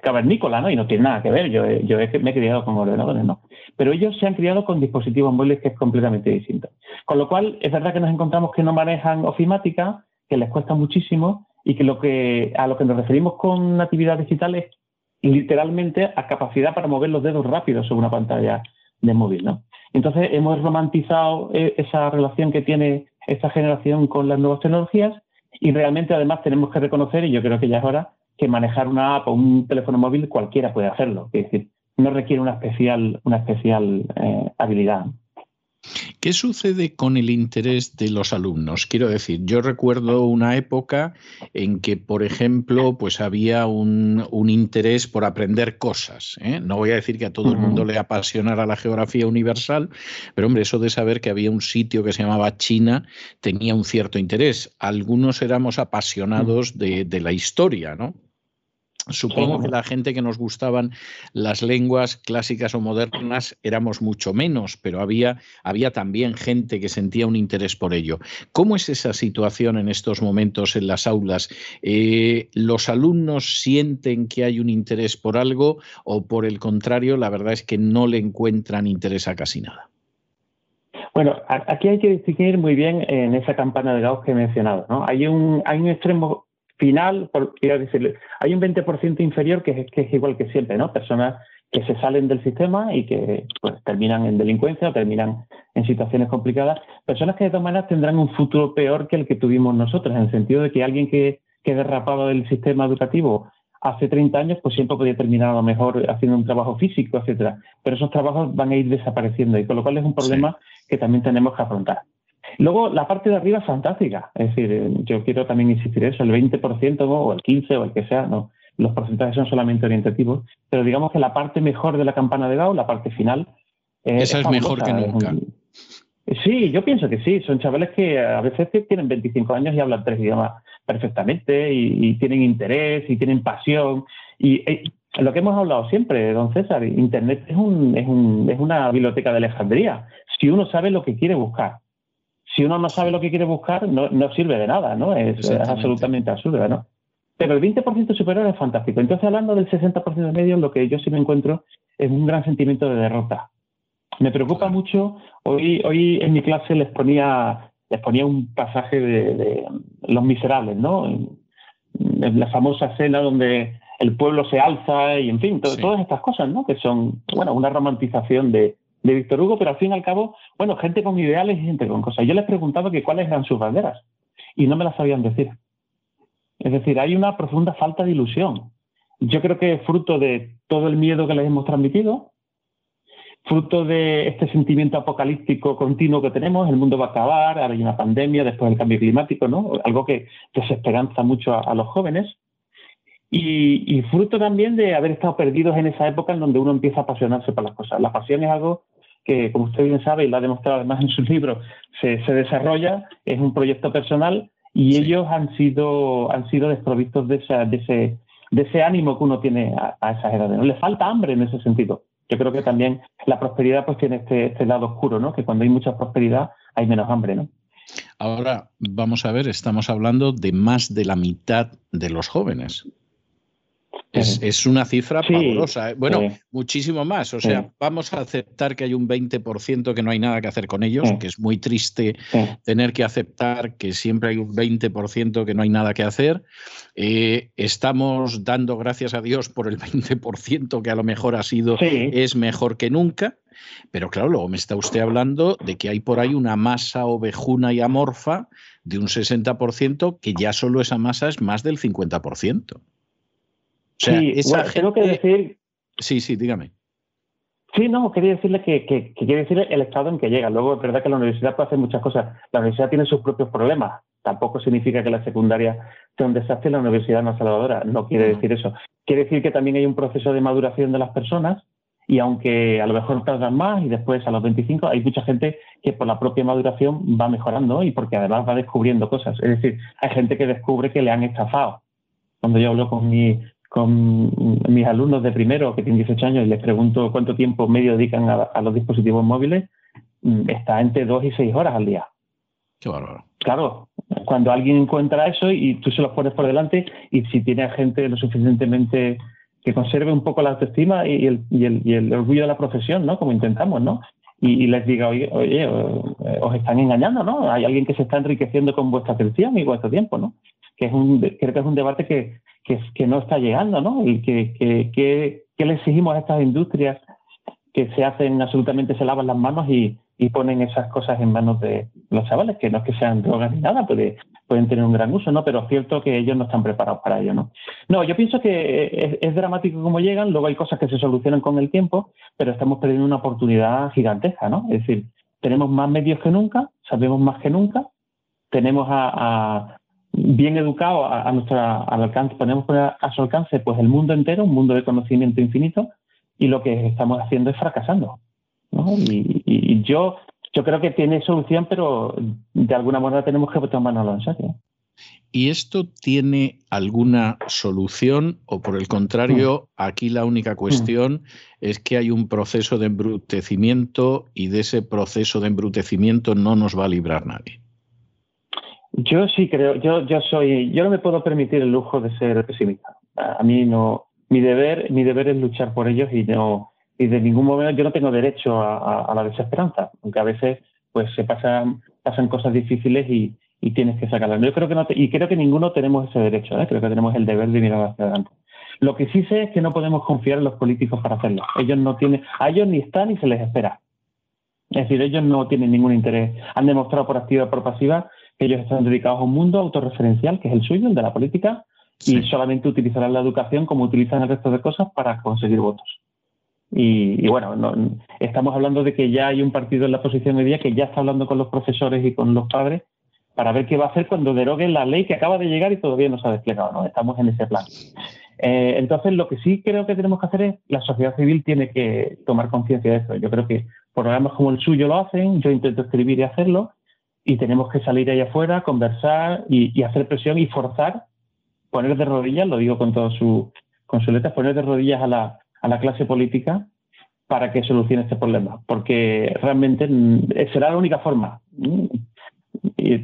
[0.02, 0.70] cavernícola, ¿no?
[0.70, 3.42] Y no tiene nada que ver, yo, yo me he criado con ordenadores, ¿no?
[3.76, 6.70] Pero ellos se han criado con dispositivos móviles que es completamente distinto.
[7.06, 10.74] Con lo cual, es verdad que nos encontramos que no manejan ofimática, que les cuesta
[10.74, 14.66] muchísimo y que, lo que a lo que nos referimos con natividad digital es
[15.30, 18.62] literalmente a capacidad para mover los dedos rápido sobre una pantalla
[19.02, 19.44] de móvil.
[19.44, 19.64] ¿no?
[19.94, 25.14] Entonces hemos romantizado eh, esa relación que tiene esta generación con las nuevas tecnologías
[25.60, 28.88] y realmente además tenemos que reconocer, y yo creo que ya es hora, que manejar
[28.88, 31.30] una app o un teléfono móvil cualquiera puede hacerlo.
[31.32, 35.06] Es decir, no requiere una especial, una especial eh, habilidad.
[36.24, 38.86] ¿Qué sucede con el interés de los alumnos?
[38.86, 41.16] Quiero decir, yo recuerdo una época
[41.54, 46.38] en que, por ejemplo, pues había un, interés por aprender cosas.
[46.40, 46.62] ¿eh?
[46.62, 49.90] No voy a decir que a todo el mundo le apasionara la geografía universal,
[50.34, 53.06] pero hombre, eso de saber que había un sitio que se llamaba China
[53.42, 54.74] tenía un cierto interés.
[54.80, 58.14] Algunos éramos apasionados de, de la historia, ¿no?
[59.10, 60.92] Supongo que la gente que nos gustaban
[61.34, 67.28] las lenguas clásicas o modernas éramos mucho menos, pero había, había también gente que sentía
[67.28, 68.20] un interés por ello.
[68.54, 71.50] ¿Cómo es esa situación en estos momentos en las aulas?
[71.82, 77.30] Eh, ¿Los alumnos sienten que hay un interés por algo o por el contrario, la
[77.30, 79.90] verdad es que no le encuentran interés a casi nada?
[81.14, 84.86] Bueno, aquí hay que distinguir muy bien en esa campana de Gauss que he mencionado.
[84.90, 85.06] ¿no?
[85.08, 86.43] Hay, un, hay un extremo
[86.84, 90.92] final, por, decirle, hay un 20% inferior que es, que es igual que siempre, ¿no?
[90.92, 91.36] Personas
[91.72, 96.28] que se salen del sistema y que pues, terminan en delincuencia o terminan en situaciones
[96.28, 96.80] complicadas.
[97.06, 100.24] Personas que de todas maneras tendrán un futuro peor que el que tuvimos nosotros, en
[100.24, 104.76] el sentido de que alguien que, que derrapado del sistema educativo hace 30 años, pues
[104.76, 107.60] siempre podría terminar a lo mejor haciendo un trabajo físico, etcétera.
[107.82, 110.58] Pero esos trabajos van a ir desapareciendo y con lo cual es un problema
[110.90, 112.02] que también tenemos que afrontar.
[112.58, 114.32] Luego, la parte de arriba es fantástica.
[114.36, 117.94] Es decir, eh, yo quiero también insistir eso, el 20% o el 15% o el
[117.94, 118.52] que sea, no.
[118.78, 122.56] Los porcentajes son solamente orientativos, pero digamos que la parte mejor de la campana de
[122.56, 123.48] Gauss, la parte final.
[124.04, 125.34] Esa es, mejor que nunca.
[126.44, 127.42] Sí, yo pienso que sí.
[127.42, 132.42] Son chavales que a veces tienen 25 años y hablan tres idiomas perfectamente y, tienen
[132.42, 134.06] interés y tienen pasión.
[134.40, 134.84] Y eh,
[135.20, 139.32] lo que hemos hablado siempre, don César, Internet es, un, es, un, es una biblioteca
[139.32, 140.08] de Alejandría.
[140.40, 141.83] Si uno sabe lo que quiere buscar
[142.56, 145.16] si uno no sabe lo que quiere buscar, no, sirve de nada, ¿no?
[145.16, 146.86] Es, absolutamente absurdo, ¿no?
[147.38, 149.00] Pero el 20% superior es fantástico.
[149.00, 151.64] Entonces, hablando del 60% de medio, lo que yo sí me encuentro
[151.98, 153.50] es un gran sentimiento de derrota.
[154.20, 155.18] Me preocupa mucho.
[155.44, 159.66] Hoy, hoy en mi clase les ponía, les ponía un pasaje de,
[160.08, 161.08] Los Miserables, ¿no?
[162.00, 166.66] la famosa escena donde el pueblo se alza y, en fin, todas estas cosas, ¿no?
[166.66, 170.36] Que son, bueno, una romantización de, de Víctor Hugo, pero al fin y al cabo,
[170.58, 172.26] bueno, gente con ideales y gente con cosas.
[172.26, 174.02] Yo les preguntaba cuáles eran sus banderas
[174.56, 175.50] y no me las sabían decir.
[176.60, 178.72] Es decir, hay una profunda falta de ilusión.
[179.20, 182.32] Yo creo que es fruto de todo el miedo que les hemos transmitido,
[183.44, 187.82] fruto de este sentimiento apocalíptico continuo que tenemos, el mundo va a acabar, ahora hay
[187.82, 189.74] una pandemia, después el cambio climático, ¿no?
[189.84, 192.38] Algo que desesperanza mucho a los jóvenes.
[193.36, 197.04] Y, fruto también de haber estado perdidos en esa época en donde uno empieza a
[197.04, 198.00] apasionarse por las cosas.
[198.00, 198.84] La pasión es algo
[199.24, 201.60] que, como usted bien sabe y lo ha demostrado además en sus libros,
[202.02, 207.78] se, desarrolla, es un proyecto personal y ellos han sido, han sido desprovistos de, de,
[207.78, 208.18] ese,
[208.52, 210.58] de ese ánimo que uno tiene a, a esas edades.
[210.58, 210.66] ¿no?
[210.66, 212.04] Le falta hambre en ese sentido.
[212.30, 215.34] Yo creo que también la prosperidad pues tiene este, este lado oscuro, ¿no?
[215.34, 217.36] que cuando hay mucha prosperidad hay menos hambre.
[217.36, 217.48] ¿no?
[218.20, 222.88] Ahora, vamos a ver, estamos hablando de más de la mitad de los jóvenes.
[224.14, 225.90] Es, una cifra pavorosa.
[225.90, 225.96] ¿eh?
[225.98, 227.34] Bueno, muchísimo más.
[227.34, 230.68] O sea, vamos a aceptar que hay un 20% que no hay nada que hacer
[230.68, 232.16] con ellos, que es muy triste
[232.64, 236.44] tener que aceptar que siempre hay un 20% que no hay nada que hacer.
[236.96, 241.78] Eh, estamos dando gracias a Dios por el 20% que a lo mejor ha sido,
[241.80, 243.38] es mejor que nunca.
[243.90, 247.74] Pero claro, luego me está usted hablando de que hay por ahí una masa ovejuna
[247.74, 248.48] y amorfa
[248.84, 252.82] de un 60% que ya solo esa masa es más del 50%
[253.98, 254.36] sí,
[254.74, 255.58] tengo que decir.
[255.98, 256.72] Sí, sí, dígame.
[257.76, 260.50] Sí, no, quería decirle que, quiere decir el estado en que llega.
[260.50, 262.38] Luego es verdad que la universidad puede hacer muchas cosas.
[262.52, 264.02] La universidad tiene sus propios problemas.
[264.22, 267.84] Tampoco significa que la secundaria sea un desastre y la universidad no salvadora.
[267.84, 268.74] No quiere decir eso.
[269.06, 271.64] Quiere decir que también hay un proceso de maduración de las personas
[272.08, 275.58] y aunque a lo mejor tardan más y después a los 25 hay mucha gente
[275.82, 279.38] que por la propia maduración va mejorando y porque además va descubriendo cosas.
[279.42, 281.82] Es decir, hay gente que descubre que le han estafado.
[282.40, 283.40] Cuando yo hablo con, mi,
[283.74, 284.30] con
[284.70, 288.30] mis alumnos de primero que tienen 18 años y les pregunto cuánto tiempo medio dedican
[288.30, 289.68] a, los dispositivos móviles,
[290.22, 292.06] mm, está entre 2 y 6 horas al día.
[292.80, 293.26] Qué bárbaro.
[293.40, 293.90] Claro,
[294.26, 298.08] cuando alguien encuentra eso y tú se los pones por delante y si tiene gente
[298.08, 299.18] lo suficientemente
[299.64, 302.58] que conserve un poco la autoestima y el, y el, y el orgullo de la
[302.60, 303.18] profesión, ¿no?
[303.18, 304.02] Como intentamos, ¿no?
[304.46, 307.50] Y, les diga, oye, oye, os están engañando, ¿no?
[307.50, 310.34] Hay alguien que se está enriqueciendo con vuestra atención y vuestro tiempo, ¿no?
[310.76, 312.42] Que es un, creo que es un debate que,
[312.94, 314.06] que, no está llegando, ¿no?
[314.06, 314.92] Y que, que,
[315.58, 317.00] que, le exigimos a estas industrias
[317.74, 321.62] que se hacen absolutamente, se lavan las manos y, y ponen esas cosas en manos
[321.62, 324.18] de los chavales, que no es que sean drogas ni nada, puede,
[324.54, 325.44] pueden tener un gran uso, ¿no?
[325.44, 327.50] Pero es cierto que ellos no están preparados para ello, ¿no?
[327.90, 331.58] No, yo pienso que es, dramático como llegan, luego hay cosas que se solucionan con
[331.58, 334.68] el tiempo, pero estamos perdiendo una oportunidad gigantesca, ¿no?
[334.70, 335.06] Es decir,
[335.42, 337.88] tenemos más medios que nunca, sabemos más que nunca,
[338.52, 339.78] tenemos a,
[340.12, 344.54] bien educado a, nuestra al alcance, ponemos a su alcance pues el mundo entero, un
[344.54, 345.90] mundo de conocimiento infinito,
[346.38, 348.20] y lo que estamos haciendo es fracasando.
[348.72, 350.18] Y, yo,
[350.54, 352.16] yo creo que tiene solución, pero
[352.54, 354.56] de alguna manera tenemos que tomarnos en serio.
[355.32, 359.82] ¿Y esto tiene alguna solución o por el contrario, mm.
[359.82, 361.20] aquí la única cuestión mm.
[361.62, 366.78] es que hay un proceso de embrutecimiento y de ese proceso de embrutecimiento no nos
[366.78, 367.62] va a librar nadie?
[368.92, 372.46] Yo sí creo, yo, yo soy, yo no me puedo permitir el lujo de ser
[372.46, 372.96] pesimista.
[373.16, 377.20] A mí no, mi deber, mi deber es luchar por ellos y no, y de
[377.20, 380.60] ningún momento yo no tengo derecho a, la desesperanza, aunque a veces
[380.92, 383.36] pues se pasan, pasan cosas difíciles y,
[383.74, 384.42] tienes que sacarlas.
[384.42, 386.68] Yo creo que no y creo que ninguno tenemos ese derecho, ¿eh?
[386.68, 388.30] creo que tenemos el deber de mirar hacia adelante.
[388.82, 391.44] Lo que sí sé es que no podemos confiar en los políticos para hacerlo.
[391.58, 393.80] Ellos no tienen, a ellos ni están ni se les espera.
[394.70, 396.36] Es decir, ellos no tienen ningún interés.
[396.56, 400.42] Han demostrado por activa y por pasiva que ellos están dedicados a un mundo autorreferencial,
[400.42, 401.64] que es el suyo, el de la política,
[402.06, 406.02] y solamente utilizarán la educación como utilizan el resto de cosas para conseguir votos.
[406.76, 407.56] Y, bueno,
[408.20, 410.86] estamos hablando de que ya hay un partido en la posición hoy día que ya
[410.86, 412.82] está hablando con los profesores y con los padres
[413.36, 415.78] para ver qué va a hacer cuando deroguen la ley que acaba de llegar y
[415.78, 416.72] todavía no se ha desplegado.
[416.72, 416.86] ¿no?
[416.86, 417.66] Estamos en ese plan.
[418.40, 421.70] Eh, entonces, lo que sí creo que tenemos que hacer es, la sociedad civil tiene
[421.70, 423.16] que tomar conciencia de esto.
[423.16, 426.72] Yo creo que programas como el suyo lo hacen, yo intento escribir y hacerlo,
[427.24, 431.06] y tenemos que salir ahí afuera, conversar y, hacer presión y forzar,
[431.70, 433.52] poner de rodillas, lo digo con todo su,
[433.86, 434.04] con
[434.36, 436.68] poner de rodillas a la, a la clase política
[437.28, 441.42] para que solucione este problema, porque realmente mm, será la única forma.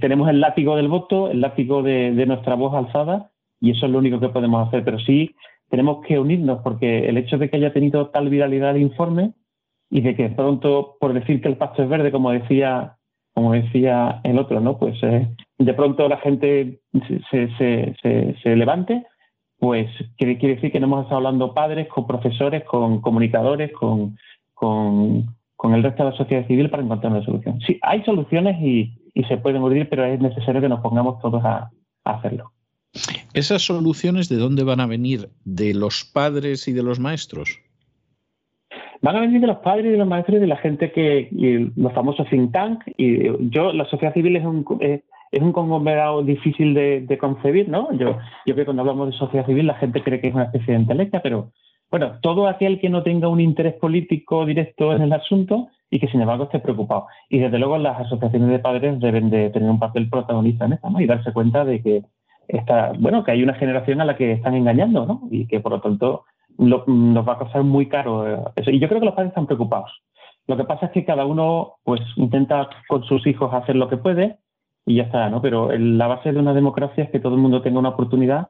[0.01, 3.97] tenemos el látigo del voto, el látigo de, nuestra voz alzada, y eso es lo
[3.97, 4.83] único que podemos hacer.
[4.83, 5.35] Pero sí
[5.69, 9.33] tenemos que unirnos, porque el hecho de que haya tenido tal viralidad el informe
[9.89, 12.97] y de que pronto, por decir que el pasto es verde, como decía,
[13.33, 14.77] como decía el otro, ¿no?
[14.77, 16.81] Pues eh, de pronto la gente
[17.31, 19.05] se, se, se levante
[19.59, 24.17] pues quiere, quiere decir que no hemos estado hablando padres, con profesores, con comunicadores, con,
[24.53, 27.59] con, el resto de la sociedad civil para encontrar una solución.
[27.67, 28.95] Sí, hay soluciones y,
[29.27, 31.69] se pueden urdir, pero es necesario que nos pongamos todos a,
[32.05, 32.53] hacerlo.
[33.33, 35.29] ¿Esas soluciones de dónde van a venir?
[35.43, 37.59] ¿De los padres y de los maestros?
[39.01, 41.27] Van a venir de los padres y de los maestros y de la gente que,
[41.75, 42.81] los famosos think tank.
[42.97, 44.63] Y yo, la sociedad civil es un,
[45.31, 47.91] es un conglomerado difícil de, concebir, ¿no?
[47.93, 50.45] Yo, yo creo que cuando hablamos de sociedad civil la gente cree que es una
[50.45, 51.51] especie de intelecta, pero
[51.91, 56.07] bueno, todo aquel que no tenga un interés político directo en el asunto y que
[56.07, 57.07] sin embargo esté preocupado.
[57.29, 60.89] Y desde luego las asociaciones de padres deben de tener un papel protagonista en esto,
[60.89, 61.01] ¿no?
[61.01, 62.03] Y darse cuenta de que
[62.47, 65.21] está, bueno, que hay una generación a la que están engañando, ¿no?
[65.31, 66.25] Y que por lo tanto
[66.57, 68.69] nos va a costar muy caro eh, eso.
[68.69, 69.91] Y yo creo que los padres están preocupados.
[70.45, 73.97] Lo que pasa es que cada uno pues intenta con sus hijos hacer lo que
[73.97, 74.37] puede
[74.89, 75.39] y ya está, ¿no?
[75.39, 78.49] Pero la base de una democracia es que todo el mundo tenga una oportunidad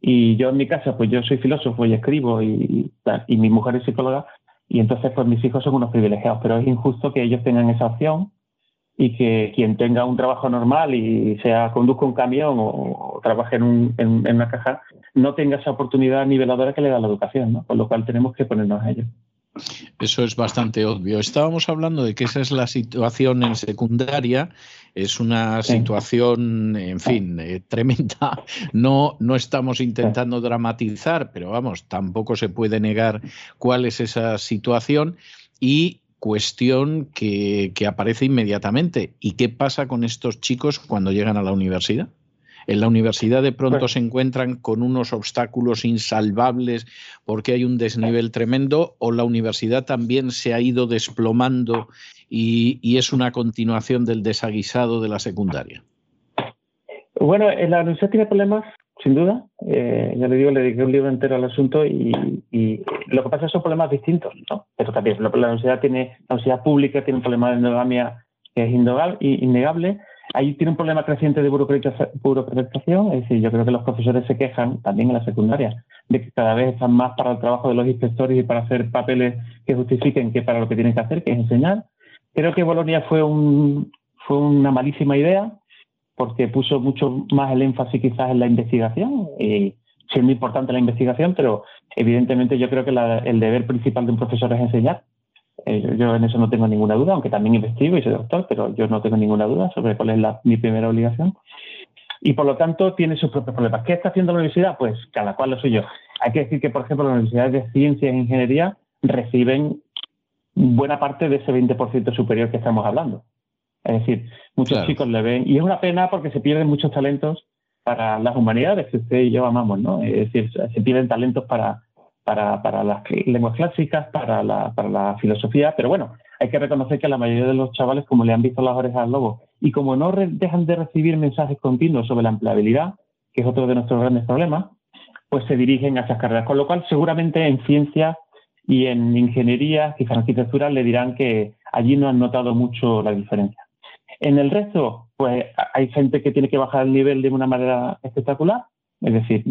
[0.00, 2.90] y yo en mi casa, pues yo soy filósofo y escribo y,
[3.26, 4.24] y, mi mujer es psicóloga
[4.66, 7.84] y entonces pues mis hijos son unos privilegiados, pero es injusto que ellos tengan esa
[7.84, 8.32] opción
[8.96, 13.62] y que quien tenga un trabajo normal y sea conduzca un camión o, trabaje en,
[13.62, 14.80] un, en, una caja,
[15.12, 17.64] no tenga esa oportunidad niveladora que le da la educación, ¿no?
[17.66, 19.04] Con lo cual tenemos que ponernos a ello.
[20.00, 21.18] Eso es bastante obvio.
[21.18, 24.50] Estábamos hablando de que esa es la situación en secundaria,
[24.94, 28.42] es una situación, en fin, eh, tremenda.
[28.72, 33.22] No, no estamos intentando dramatizar, pero vamos, tampoco se puede negar
[33.58, 35.16] cuál es esa situación.
[35.60, 39.12] Y cuestión que, aparece inmediatamente.
[39.20, 42.08] ¿Y qué pasa con estos chicos cuando llegan a la universidad?
[42.66, 46.86] En la universidad de pronto pues se encuentran con unos obstáculos insalvables
[47.24, 51.88] porque hay un desnivel tremendo o la universidad también se ha ido desplomando
[52.28, 55.84] y es una continuación del desaguisado de la secundaria.
[57.20, 58.64] Bueno, la universidad tiene problemas
[59.02, 59.44] sin duda.
[59.66, 62.12] Eh, ya le digo, le dediqué un libro entero al asunto y,
[63.08, 64.66] lo que pasa son problemas distintos, ¿no?
[64.76, 68.24] Pero también la, universidad tiene, la universidad pública tiene un problema de endogamia
[68.54, 68.70] que es
[69.20, 69.98] innegable.
[70.34, 74.36] Ahí tiene un problema creciente de burocratización, es decir, yo creo que los profesores se
[74.36, 77.76] quejan también en la secundaria de que cada vez están más para el trabajo de
[77.76, 81.22] los inspectores y para hacer papeles que justifiquen que para lo que tienen que hacer,
[81.22, 81.84] que es enseñar.
[82.34, 83.92] Creo que Bolonia fue, un,
[84.26, 85.52] fue una malísima idea
[86.16, 89.28] porque puso mucho más el énfasis quizás en la investigación.
[89.38, 89.74] Y
[90.12, 91.64] es muy importante la investigación, pero
[91.96, 95.04] evidentemente yo creo que el deber principal de un profesor es enseñar.
[95.66, 98.74] Eh, yo en eso no tengo ninguna duda, aunque también investigo y soy doctor, pero
[98.74, 101.34] yo no tengo ninguna duda sobre cuál es la, mi primera obligación.
[102.20, 103.84] Y por lo tanto tiene sus propios problemas.
[103.84, 104.76] ¿Qué está haciendo la universidad?
[104.78, 105.84] Pues cada cual lo suyo.
[106.20, 109.80] Hay que decir que, por ejemplo, las universidades de ciencia e ingeniería reciben
[110.54, 113.24] buena parte de ese 20% superior que estamos hablando.
[113.84, 117.46] Es decir, muchos chicos le ven, y es una pena porque se pierden muchos talentos
[117.82, 120.02] para las humanidades que usted y yo amamos, ¿no?
[120.02, 121.82] Es decir, se pierden talentos para,
[122.24, 126.98] para, para las lenguas clásicas, para la, para la filosofía, pero bueno, hay que reconocer
[126.98, 129.70] que la mayoría de los chavales, como le han visto las orejas al lobo, y
[129.70, 132.94] como no dejan de recibir mensajes continuos sobre la empleabilidad,
[133.32, 134.66] que es otro de nuestros grandes problemas,
[135.28, 136.46] pues se dirigen a esas carreras.
[136.46, 138.16] Con lo cual, seguramente en ciencia
[138.66, 143.12] y en ingeniería, quizá en arquitectura, le dirán que allí no han notado mucho la
[143.12, 143.62] diferencia.
[144.20, 147.98] En el resto, pues hay gente que tiene que bajar el nivel de una manera
[148.02, 148.64] espectacular,
[149.00, 149.44] es decir,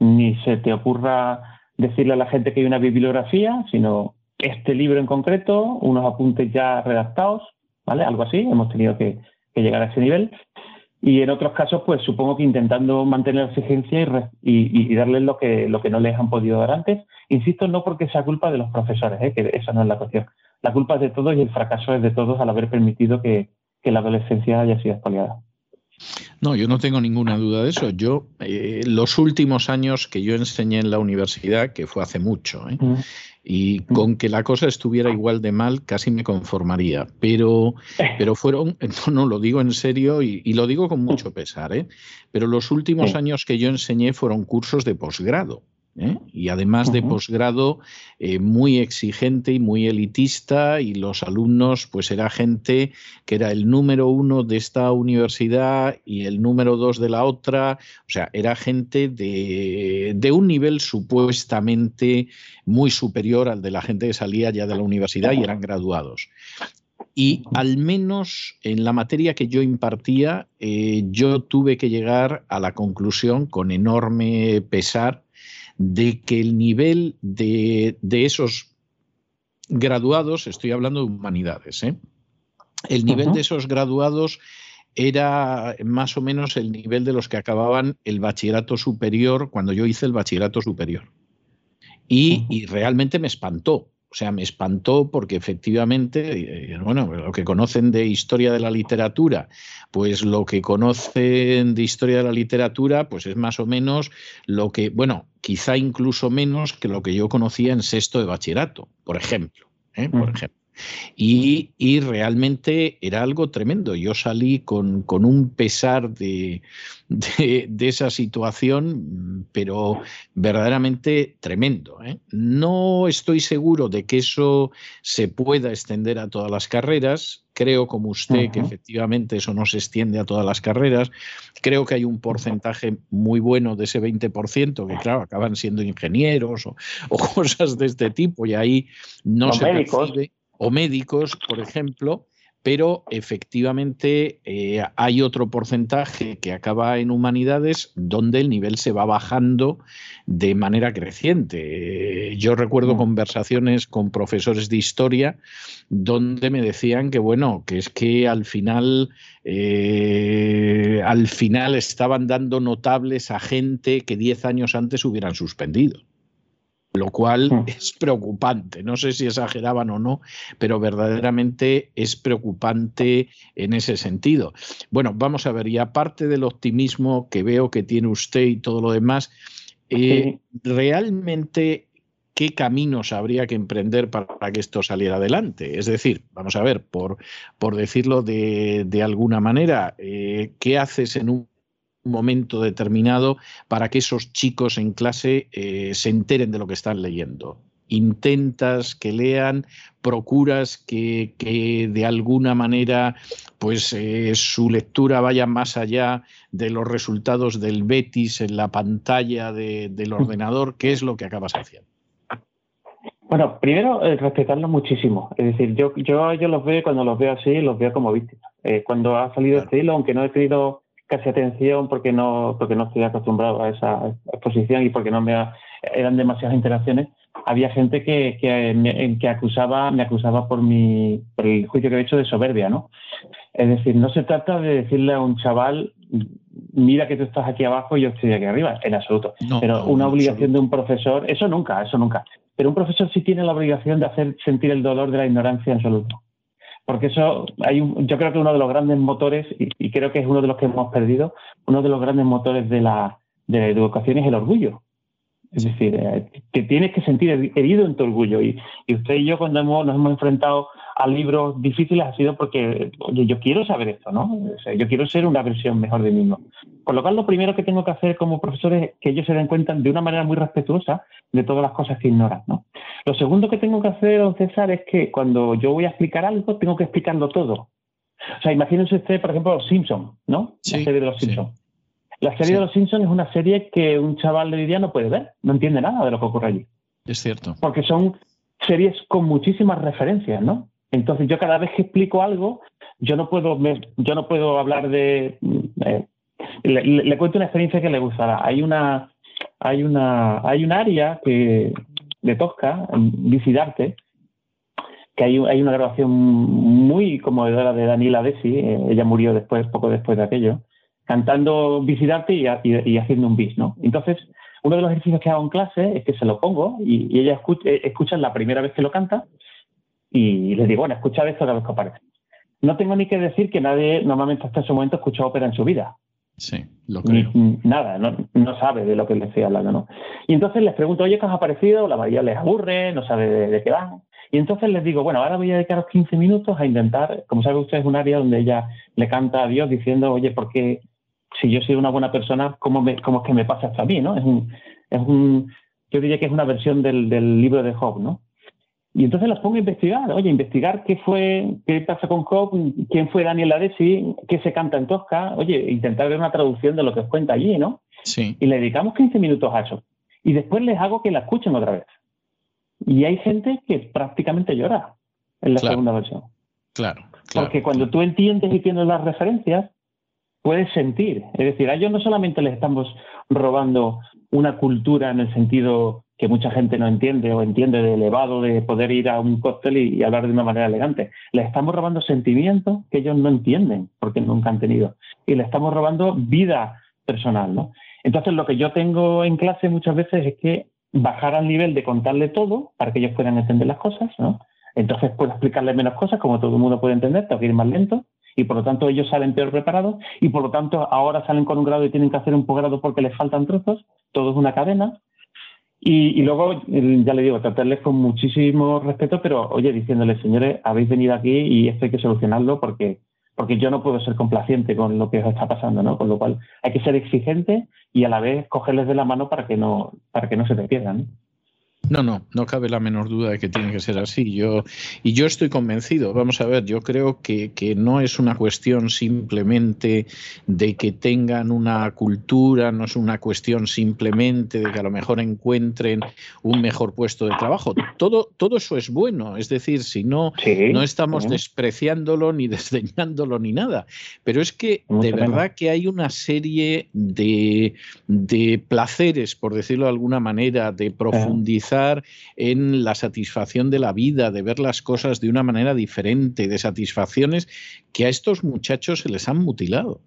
[0.00, 5.00] ni se te ocurra decirle a la gente que hay una bibliografía, sino este libro
[5.00, 7.42] en concreto, unos apuntes ya redactados,
[7.86, 8.04] ¿vale?
[8.04, 9.18] Algo así, hemos tenido que,
[9.54, 10.30] llegar a ese nivel.
[11.02, 15.68] Y en otros casos, pues supongo que intentando mantener la exigencia y, darles lo que,
[15.68, 17.04] lo que no les han podido dar antes.
[17.28, 19.32] Insisto, no porque sea culpa de los profesores, ¿eh?
[19.34, 20.26] que esa no es la cuestión.
[20.62, 23.48] La culpa es de todos y el fracaso es de todos al haber permitido que,
[23.82, 25.40] que la adolescencia haya sido expoliada.
[26.40, 27.90] No, yo no tengo ninguna duda de eso.
[27.90, 32.68] Yo, eh, los últimos años que yo enseñé en la universidad, que fue hace mucho,
[32.68, 32.78] ¿eh?
[33.42, 37.06] y con que la cosa estuviera igual de mal, casi me conformaría.
[37.18, 37.74] Pero,
[38.18, 41.74] pero fueron, no, no, lo digo en serio y, y lo digo con mucho pesar,
[41.74, 41.88] ¿eh?
[42.30, 45.62] pero los últimos años que yo enseñé fueron cursos de posgrado.
[45.98, 46.18] ¿Eh?
[46.32, 47.80] y además de posgrado
[48.18, 52.92] eh, muy exigente y muy elitista y los alumnos pues era gente
[53.24, 57.78] que era el número uno de esta universidad y el número dos de la otra,
[58.06, 62.28] o sea, era gente de, de un nivel supuestamente
[62.64, 66.28] muy superior al de la gente que salía ya de la universidad y eran graduados.
[67.14, 72.60] Y al menos en la materia que yo impartía, eh, yo tuve que llegar a
[72.60, 75.24] la conclusión con enorme pesar
[75.78, 78.74] de que el nivel de, esos
[79.68, 81.96] graduados, estoy hablando de humanidades, ¿eh?
[82.88, 84.40] el nivel de esos graduados
[84.94, 89.86] era más o menos el nivel de los que acababan el bachillerato superior cuando yo
[89.86, 91.10] hice el bachillerato superior.
[92.08, 98.06] y realmente me espantó, o sea, me espantó porque efectivamente, bueno, lo que conocen de
[98.06, 99.48] historia de la literatura,
[99.90, 104.10] pues lo que conocen de historia de la literatura, pues es más o menos
[104.46, 108.88] lo que, bueno, quizá incluso menos que lo que yo conocía en sexto de bachillerato,
[109.04, 109.68] por ejemplo.
[109.94, 110.08] ¿eh?
[110.08, 110.57] Por ejemplo.
[111.16, 113.94] Y, realmente era algo tremendo.
[113.94, 116.62] Yo salí con, un pesar de,
[117.78, 120.00] esa situación, pero
[120.34, 121.98] verdaderamente tremendo.
[122.04, 122.18] ¿eh?
[122.30, 124.70] No estoy seguro de que eso
[125.02, 127.44] se pueda extender a todas las carreras.
[127.52, 131.10] Creo, como usted, que efectivamente eso no se extiende a todas las carreras.
[131.60, 136.66] Creo que hay un porcentaje muy bueno de ese 20%, que claro, acaban siendo ingenieros
[136.66, 136.76] o,
[137.34, 138.86] cosas de este tipo, y ahí
[139.24, 142.26] no se percibe o médicos, por ejemplo,
[142.62, 149.04] pero efectivamente eh, hay otro porcentaje que acaba en humanidades donde el nivel se va
[149.04, 149.78] bajando
[150.26, 152.36] de manera creciente.
[152.36, 152.98] yo recuerdo mm.
[152.98, 155.38] conversaciones con profesores de historia
[155.88, 159.08] donde me decían que bueno, que es que al final,
[159.44, 166.00] eh, al final estaban dando notables a gente que diez años antes hubieran suspendido
[166.98, 167.64] lo cual hmm.
[167.66, 168.82] es preocupante.
[168.82, 170.20] No sé si exageraban o no,
[170.58, 174.52] pero verdaderamente es preocupante en ese sentido.
[174.90, 178.80] Bueno, vamos a ver, y aparte del optimismo que veo que tiene usted y todo
[178.80, 179.30] lo demás,
[179.90, 181.88] eh, realmente
[182.38, 185.76] qué caminos habría que emprender para que esto saliera adelante.
[185.76, 187.16] Es decir, vamos a ver, por,
[187.58, 191.48] por decirlo de, alguna manera, eh, ¿qué haces en un
[192.04, 193.36] momento determinado
[193.68, 197.58] para que esos chicos en clase eh, se enteren de lo que están leyendo?
[197.88, 199.66] intentas que lean,
[200.02, 201.34] procuras que,
[201.90, 203.16] de alguna manera
[203.58, 209.52] pues eh, su lectura vaya más allá de los resultados del Betis en la pantalla
[209.52, 211.88] del ordenador, ¿qué es lo que acabas haciendo?
[213.28, 215.28] Bueno, primero eh, respetarlo muchísimo.
[215.36, 218.50] Es decir, yo, yo, yo los veo cuando los veo así, los veo como víctimas.
[218.62, 222.76] Eh, cuando ha salido este hilo, aunque no he tenido casi atención porque no, porque
[222.76, 225.34] no estoy acostumbrado a esa exposición y porque no me
[225.82, 227.08] eran demasiadas interacciones,
[227.46, 232.00] había gente que, que, que, acusaba, me acusaba por, mi, por el juicio que he
[232.00, 232.90] hecho de soberbia, ¿no?
[233.54, 235.92] Es decir, no se trata de decirle a un chaval,
[236.72, 239.34] mira que tú estás aquí abajo y yo estoy aquí arriba, en absoluto.
[239.60, 242.24] Pero una obligación de un profesor, eso nunca, eso nunca.
[242.56, 245.72] Pero un profesor sí tiene la obligación de hacer sentir el dolor de la ignorancia
[245.72, 246.22] en absoluto.
[246.88, 250.20] Porque eso, hay un, yo creo que uno de los grandes motores, y, creo que
[250.20, 251.34] es uno de los que hemos perdido,
[251.66, 254.80] uno de los grandes motores de la, de la educación es el orgullo.
[255.52, 258.42] Es decir, eh, que tienes que sentir herido en tu orgullo.
[258.42, 262.90] Y, usted y yo cuando hemos, nos hemos enfrentado a libros difíciles ha sido porque,
[262.98, 264.36] oye, yo quiero saber esto, ¿no?
[264.76, 266.40] yo quiero ser una versión mejor de mí mismo.
[266.84, 269.32] Por lo cual, lo primero que tengo que hacer como profesor es que ellos se
[269.32, 272.64] den cuenta de una manera muy respetuosa de todas las cosas que ignoran, ¿no?
[273.04, 276.24] Lo segundo que tengo que hacer, don César, es que cuando yo voy a explicar
[276.24, 277.54] algo, tengo que explicarlo todo.
[277.54, 280.56] O sea, imagínense usted, por ejemplo, Los Simpsons, ¿no?
[280.72, 281.67] la serie de Los Simpsons.
[282.20, 284.92] La serie de Los Simpsons es una serie que un chaval de hoy día no
[284.92, 286.66] puede ver, no entiende nada de lo que ocurre allí.
[287.04, 287.54] Es cierto.
[287.60, 288.16] Porque son
[288.66, 290.68] series con muchísimas referencias, ¿no?
[290.90, 292.60] Entonces yo cada vez que explico algo,
[292.98, 293.58] yo no puedo,
[293.96, 295.38] yo no puedo hablar de...
[295.84, 296.06] Eh,
[296.64, 298.44] le, cuento una experiencia que le gustará.
[298.44, 299.12] Hay una,
[299.60, 301.72] hay una, hay un área que,
[302.22, 303.96] de Tosca, Vicidarte,
[305.14, 309.88] que hay, hay, una grabación muy conmovedora de Daniela Desi, eh, ella murió después, poco
[309.88, 310.60] después de aquello,
[311.08, 313.74] cantando Vicidarte y, y, haciendo un bis, ¿no?
[313.82, 314.18] Entonces,
[314.62, 317.32] uno de los ejercicios que hago en clase es que se lo pongo y, ella
[317.32, 319.24] escucha, eh, escucha la primera vez que lo canta
[320.10, 321.98] y les digo, bueno, escuchad esto cada vez que aparece.
[322.60, 325.64] No tengo ni que decir que nadie normalmente hasta ese momento escucha ópera en su
[325.64, 325.96] vida.
[326.36, 327.30] Sí, lo creo.
[327.64, 329.88] nada, no, sabe de lo que le estoy hablando, ¿no?
[330.28, 331.88] Y entonces les pregunto, oye, ¿qué os ha parecido?
[331.88, 334.02] La mayoría les aburre, no sabe de, qué van.
[334.30, 337.56] Y entonces les digo, bueno, ahora voy a dedicaros 15 minutos a intentar, como sabe
[337.56, 340.80] usted, es un área donde ella le canta a Dios diciendo, oye, ¿por qué
[341.40, 343.86] si yo soy una buena persona, cómo, me, cómo es que me pasa esto a
[343.86, 344.16] mí, ¿no?
[344.16, 344.52] Es un,
[344.90, 345.52] es un,
[345.90, 348.20] yo diría que es una versión del, del libro de Job, ¿no?
[348.94, 352.50] Y entonces las pongo a investigar, oye, investigar qué fue, qué pasa con Job,
[352.90, 356.82] quién fue Daniel Adesi, qué se canta en Tosca, oye, intentar ver una traducción de
[356.82, 357.82] lo que os cuenta allí, ¿no?
[358.02, 358.36] Sí.
[358.40, 359.84] Y le dedicamos 15 minutos a eso.
[360.24, 361.86] Y después les hago que la escuchen otra vez.
[362.86, 364.94] Y hay gente que prácticamente llora
[365.42, 366.22] en la segunda versión.
[366.72, 367.02] Claro,
[367.34, 369.70] Porque cuando tú entiendes y tienes las referencias,
[370.42, 371.24] puedes sentir.
[371.34, 372.94] Es decir, a ellos no solamente les estamos
[373.28, 378.42] robando una cultura en el sentido que mucha gente no entiende o entiende de elevado
[378.42, 381.12] de poder ir a un cóctel y, hablar de una manera elegante.
[381.32, 384.96] Le estamos robando sentimientos que ellos no entienden porque nunca han tenido.
[385.26, 387.72] Y le estamos robando vida personal, ¿no?
[388.02, 391.84] Entonces lo que yo tengo en clase muchas veces es que bajar al nivel de
[391.84, 394.40] contarle todo para que ellos puedan entender las cosas, ¿no?
[394.74, 397.66] Entonces puedo explicarle menos cosas, como todo el mundo puede entender, tengo que ir más
[397.66, 398.04] lento,
[398.38, 401.58] y por lo tanto ellos salen peor preparados y por lo tanto ahora salen con
[401.58, 404.54] un grado y tienen que hacer un posgrado porque les faltan trozos, todo es una
[404.54, 405.00] cadena.
[405.80, 411.14] Y, luego, ya le digo, tratarles con muchísimo respeto, pero oye, diciéndoles, señores, habéis venido
[411.14, 413.00] aquí y esto hay que solucionarlo porque,
[413.34, 415.98] porque yo no puedo ser complaciente con lo que os está pasando, ¿no?
[415.98, 419.28] Con lo cual hay que ser exigente y a la vez cogerles de la mano
[419.28, 421.08] para que no, para que no se te pierdan.
[421.90, 424.34] No, no cabe la menor duda de que tiene que ser así.
[424.34, 424.64] Yo,
[425.02, 428.90] y yo estoy convencido, vamos a ver, yo creo que, que, no es una cuestión
[428.90, 430.06] simplemente
[430.46, 435.20] de que tengan una cultura, no es una cuestión simplemente de que a lo mejor
[435.20, 436.00] encuentren
[436.42, 437.74] un mejor puesto de trabajo.
[437.96, 440.32] Todo, todo eso es bueno, es decir, si no,
[440.72, 443.86] no estamos despreciándolo ni desdeñándolo ni nada.
[444.24, 447.74] Pero es que de verdad que hay una serie de,
[448.06, 451.77] de placeres, por decirlo de alguna manera, de profundizar
[452.36, 456.58] en la satisfacción de la vida, de ver las cosas de una manera diferente, de
[456.58, 457.48] satisfacciones
[457.92, 460.00] que a estos muchachos se les han mutilado.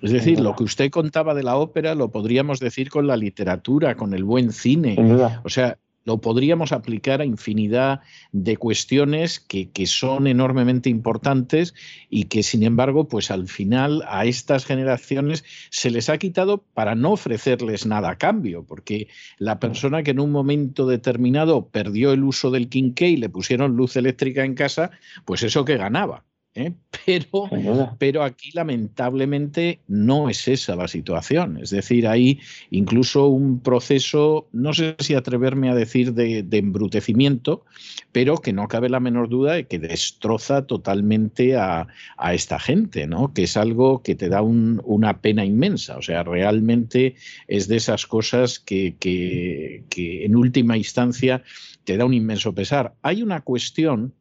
[0.00, 3.96] Es decir, lo que usted contaba de la ópera lo podríamos decir con la literatura,
[3.96, 4.96] con el buen cine.
[5.42, 5.78] O sea,
[6.08, 8.00] lo podríamos aplicar a infinidad
[8.32, 11.74] de cuestiones que, son enormemente importantes
[12.08, 16.94] y que, sin embargo, pues al final a estas generaciones se les ha quitado para
[16.94, 22.24] no ofrecerles nada a cambio, porque la persona que en un momento determinado perdió el
[22.24, 24.90] uso del quinqué y le pusieron luz eléctrica en casa,
[25.26, 26.24] pues eso que ganaba.
[26.58, 26.74] ¿Eh?
[27.06, 31.56] Pero, pero aquí lamentablemente no es esa la situación.
[31.56, 32.40] Es decir, hay
[32.70, 37.64] incluso un proceso, no sé si atreverme a decir de, embrutecimiento,
[38.12, 41.86] pero que no cabe la menor duda de que destroza totalmente a,
[42.32, 43.32] esta gente, ¿no?
[43.32, 45.96] que es algo que te da una pena inmensa.
[45.96, 47.14] O sea, realmente
[47.46, 51.42] es de esas cosas que, que en última instancia
[51.84, 52.94] te da un inmenso pesar.
[53.00, 54.12] Hay una cuestión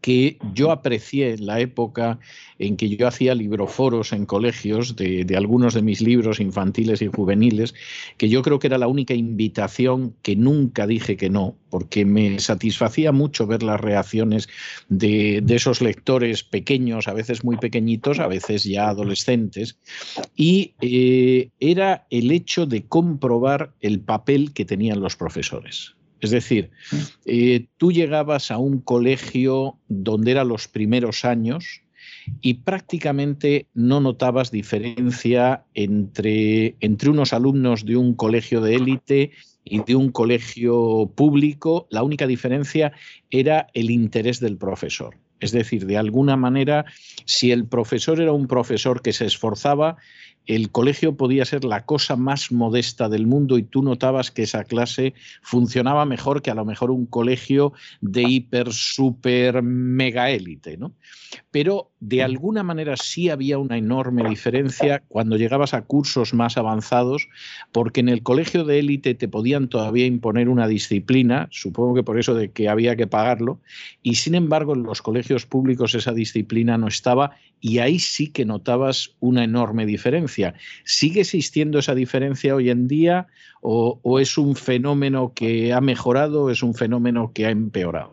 [0.00, 2.18] que yo aprecié en la época
[2.58, 7.74] en que yo hacía libroforos en colegios de, algunos de mis libros infantiles y juveniles,
[8.16, 12.38] que yo creo que era la única invitación que nunca dije que no, porque me
[12.38, 14.48] satisfacía mucho ver las reacciones
[14.88, 19.78] de, esos lectores pequeños, a veces muy pequeñitos, a veces ya adolescentes,
[20.36, 25.94] y eh, era el hecho de comprobar el papel que tenían los profesores.
[26.20, 26.70] Es decir,
[27.24, 31.82] eh, tú llegabas a un colegio donde eran los primeros años
[32.40, 39.30] y prácticamente no notabas diferencia entre, entre unos alumnos de un colegio de élite
[39.64, 41.86] y de un colegio público.
[41.90, 42.92] La única diferencia
[43.30, 45.16] era el interés del profesor.
[45.40, 46.84] Es decir, de alguna manera,
[47.24, 49.96] si el profesor era un profesor que se esforzaba,
[50.46, 54.64] el colegio podía ser la cosa más modesta del mundo y tú notabas que esa
[54.64, 60.92] clase funcionaba mejor que a lo mejor un colegio de hiper, super, mega élite, ¿no?
[61.52, 67.28] Pero de alguna manera sí había una enorme diferencia cuando llegabas a cursos más avanzados,
[67.70, 72.18] porque en el colegio de élite te podían todavía imponer una disciplina, supongo que por
[72.18, 73.60] eso de que había que pagarlo,
[74.02, 78.44] y sin embargo en los colegios públicos esa disciplina no estaba y ahí sí que
[78.44, 80.29] notabas una enorme diferencia.
[80.84, 83.26] ¿Sigue existiendo esa diferencia hoy en día
[83.60, 88.12] o, es un fenómeno que ha mejorado o es un fenómeno que ha empeorado?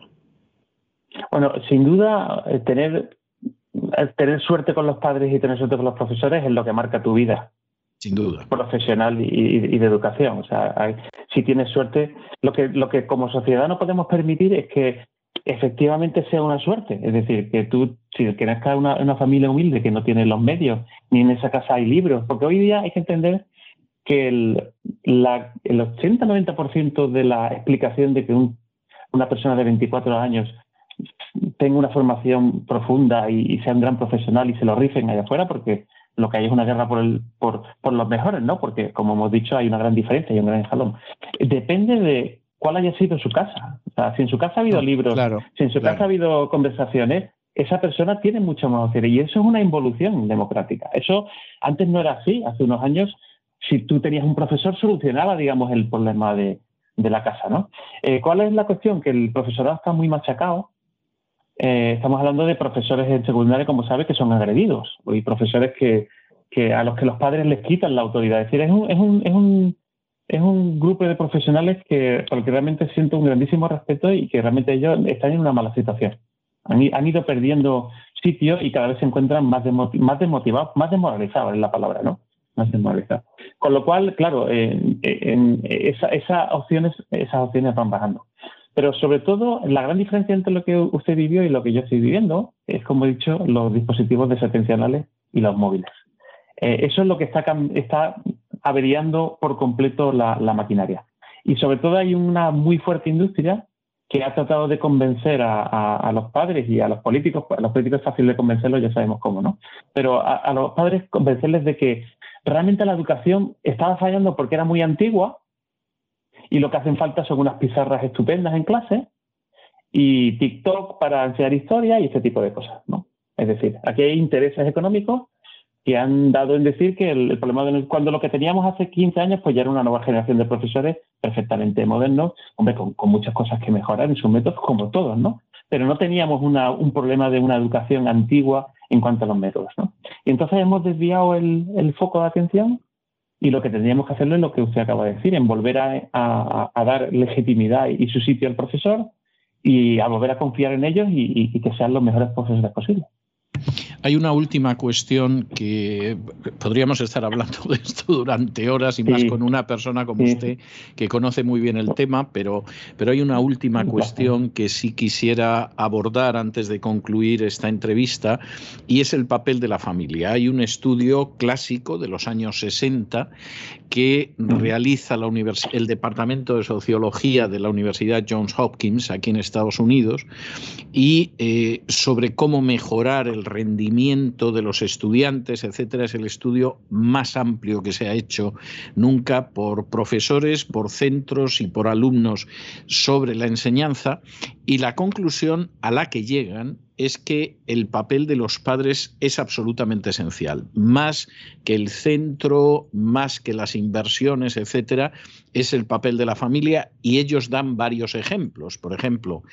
[1.30, 5.84] Bueno, sin duda, eh, tener, eh, tener suerte con los padres y tener suerte con
[5.84, 7.50] los profesores es lo que marca tu vida.
[7.98, 8.46] Sin duda.
[8.48, 10.38] Profesional y, de educación.
[10.38, 10.96] O sea,
[11.34, 15.04] si tienes suerte, lo que, lo que como sociedad no podemos permitir es que
[15.48, 17.00] efectivamente sea una suerte.
[17.02, 20.40] Es decir, que tú, si que nazca una, una familia humilde que no tiene los
[20.40, 20.80] medios,
[21.10, 23.46] ni en esa casa hay libros, porque hoy día hay que entender
[24.04, 24.62] que el,
[25.04, 30.54] la, el 80-90% de la explicación de que una persona de 24 años
[31.56, 35.48] tenga una formación profunda y, sea un gran profesional y se lo rifen allá afuera,
[35.48, 35.86] porque
[36.16, 38.60] lo que hay es una guerra por, el, por, por los mejores, ¿no?
[38.60, 40.94] Porque, como hemos dicho, hay una gran diferencia, hay un gran escalón.
[41.38, 43.80] Depende de cuál haya sido su casa.
[43.86, 45.14] O sea, si en su casa ha habido libros,
[45.56, 49.10] si en su casa ha habido conversaciones, esa persona tiene mucho más opciones.
[49.10, 50.88] Y eso es una involución democrática.
[50.92, 51.26] Eso
[51.60, 52.42] antes no era así.
[52.46, 53.14] Hace unos años,
[53.68, 56.60] si tú tenías un profesor, solucionaba, digamos, el problema de,
[56.96, 57.70] la casa, ¿no?
[58.02, 59.00] Eh, ¿Cuál es la cuestión?
[59.00, 60.70] Que el profesorado está muy machacado.
[61.56, 64.96] Eh, estamos hablando de profesores en secundaria, como sabe, que son agredidos.
[65.06, 66.08] Y profesores que,
[66.50, 68.40] que a los que los padres les quitan la autoridad.
[68.40, 69.76] Es decir, es un, es un, es un
[70.28, 74.42] es un grupo de profesionales que, por que realmente siento un grandísimo respeto y que
[74.42, 76.18] realmente ellos están en una mala situación.
[76.64, 77.88] Han, ido perdiendo
[78.22, 82.20] sitio y cada vez se encuentran más, más desmotivados, más desmoralizados es la palabra, ¿no?
[82.56, 83.24] Más desmoralizados.
[83.58, 84.98] Con lo cual, claro, en,
[85.62, 88.26] esas, opciones, esas opciones van bajando.
[88.74, 91.80] Pero sobre todo, la gran diferencia entre lo que usted vivió y lo que yo
[91.80, 95.90] estoy viviendo es, como he dicho, los dispositivos desatencionales y los móviles.
[96.60, 98.16] Eh, eso es lo que está, está
[98.68, 101.04] averiando por completo la, maquinaria.
[101.44, 103.66] Y sobre todo hay una muy fuerte industria
[104.08, 108.00] que ha tratado de convencer a, los padres y a los políticos, a los políticos
[108.00, 109.58] es fácil de convencerlos, ya sabemos cómo, ¿no?
[109.92, 112.04] Pero a, a, los padres convencerles de que
[112.44, 115.38] realmente la educación estaba fallando porque era muy antigua
[116.48, 119.08] y lo que hacen falta son unas pizarras estupendas en clase
[119.92, 123.06] y TikTok para enseñar historia y este tipo de cosas, ¿no?
[123.36, 125.28] Es decir, aquí hay intereses económicos
[125.88, 129.20] que han dado en decir que el, problema de cuando lo que teníamos hace 15
[129.20, 133.58] años pues ya era una nueva generación de profesores perfectamente modernos, hombre, con, muchas cosas
[133.64, 135.40] que mejorar en sus métodos como todos, ¿no?
[135.70, 139.94] Pero no teníamos un problema de una educación antigua en cuanto a los métodos, ¿no?
[140.26, 142.82] Y entonces hemos desviado el, foco de atención
[143.40, 145.78] y lo que tendríamos que hacerlo es lo que usted acaba de decir, en volver
[145.78, 149.06] a, dar legitimidad y su sitio al profesor
[149.62, 153.06] y a volver a confiar en ellos y, y que sean los mejores profesores posibles.
[154.02, 156.16] Hay una última cuestión que
[156.58, 160.58] podríamos estar hablando de esto durante horas y más con una persona como usted
[160.94, 162.64] que conoce muy bien el tema, pero,
[162.96, 168.38] pero hay una última cuestión que sí quisiera abordar antes de concluir esta entrevista
[168.86, 170.32] y es el papel de la familia.
[170.32, 173.30] Hay un estudio clásico de los años 60
[173.90, 175.28] que realiza la
[175.72, 180.26] el Departamento de Sociología de la Universidad Johns Hopkins aquí en Estados Unidos
[180.92, 187.36] y eh, sobre cómo mejorar el rendimiento de los estudiantes, etcétera, es el estudio más
[187.36, 188.54] amplio que se ha hecho
[188.94, 192.46] nunca por profesores, por centros y por alumnos
[192.86, 194.20] sobre la enseñanza
[194.66, 199.38] y la conclusión a la que llegan es que el papel de los padres es
[199.38, 200.68] absolutamente esencial.
[200.74, 201.28] Más
[201.64, 205.12] que el centro, más que las inversiones, etcétera,
[205.54, 208.78] es el papel de la familia y ellos dan varios ejemplos.
[208.78, 209.44] Por ejemplo,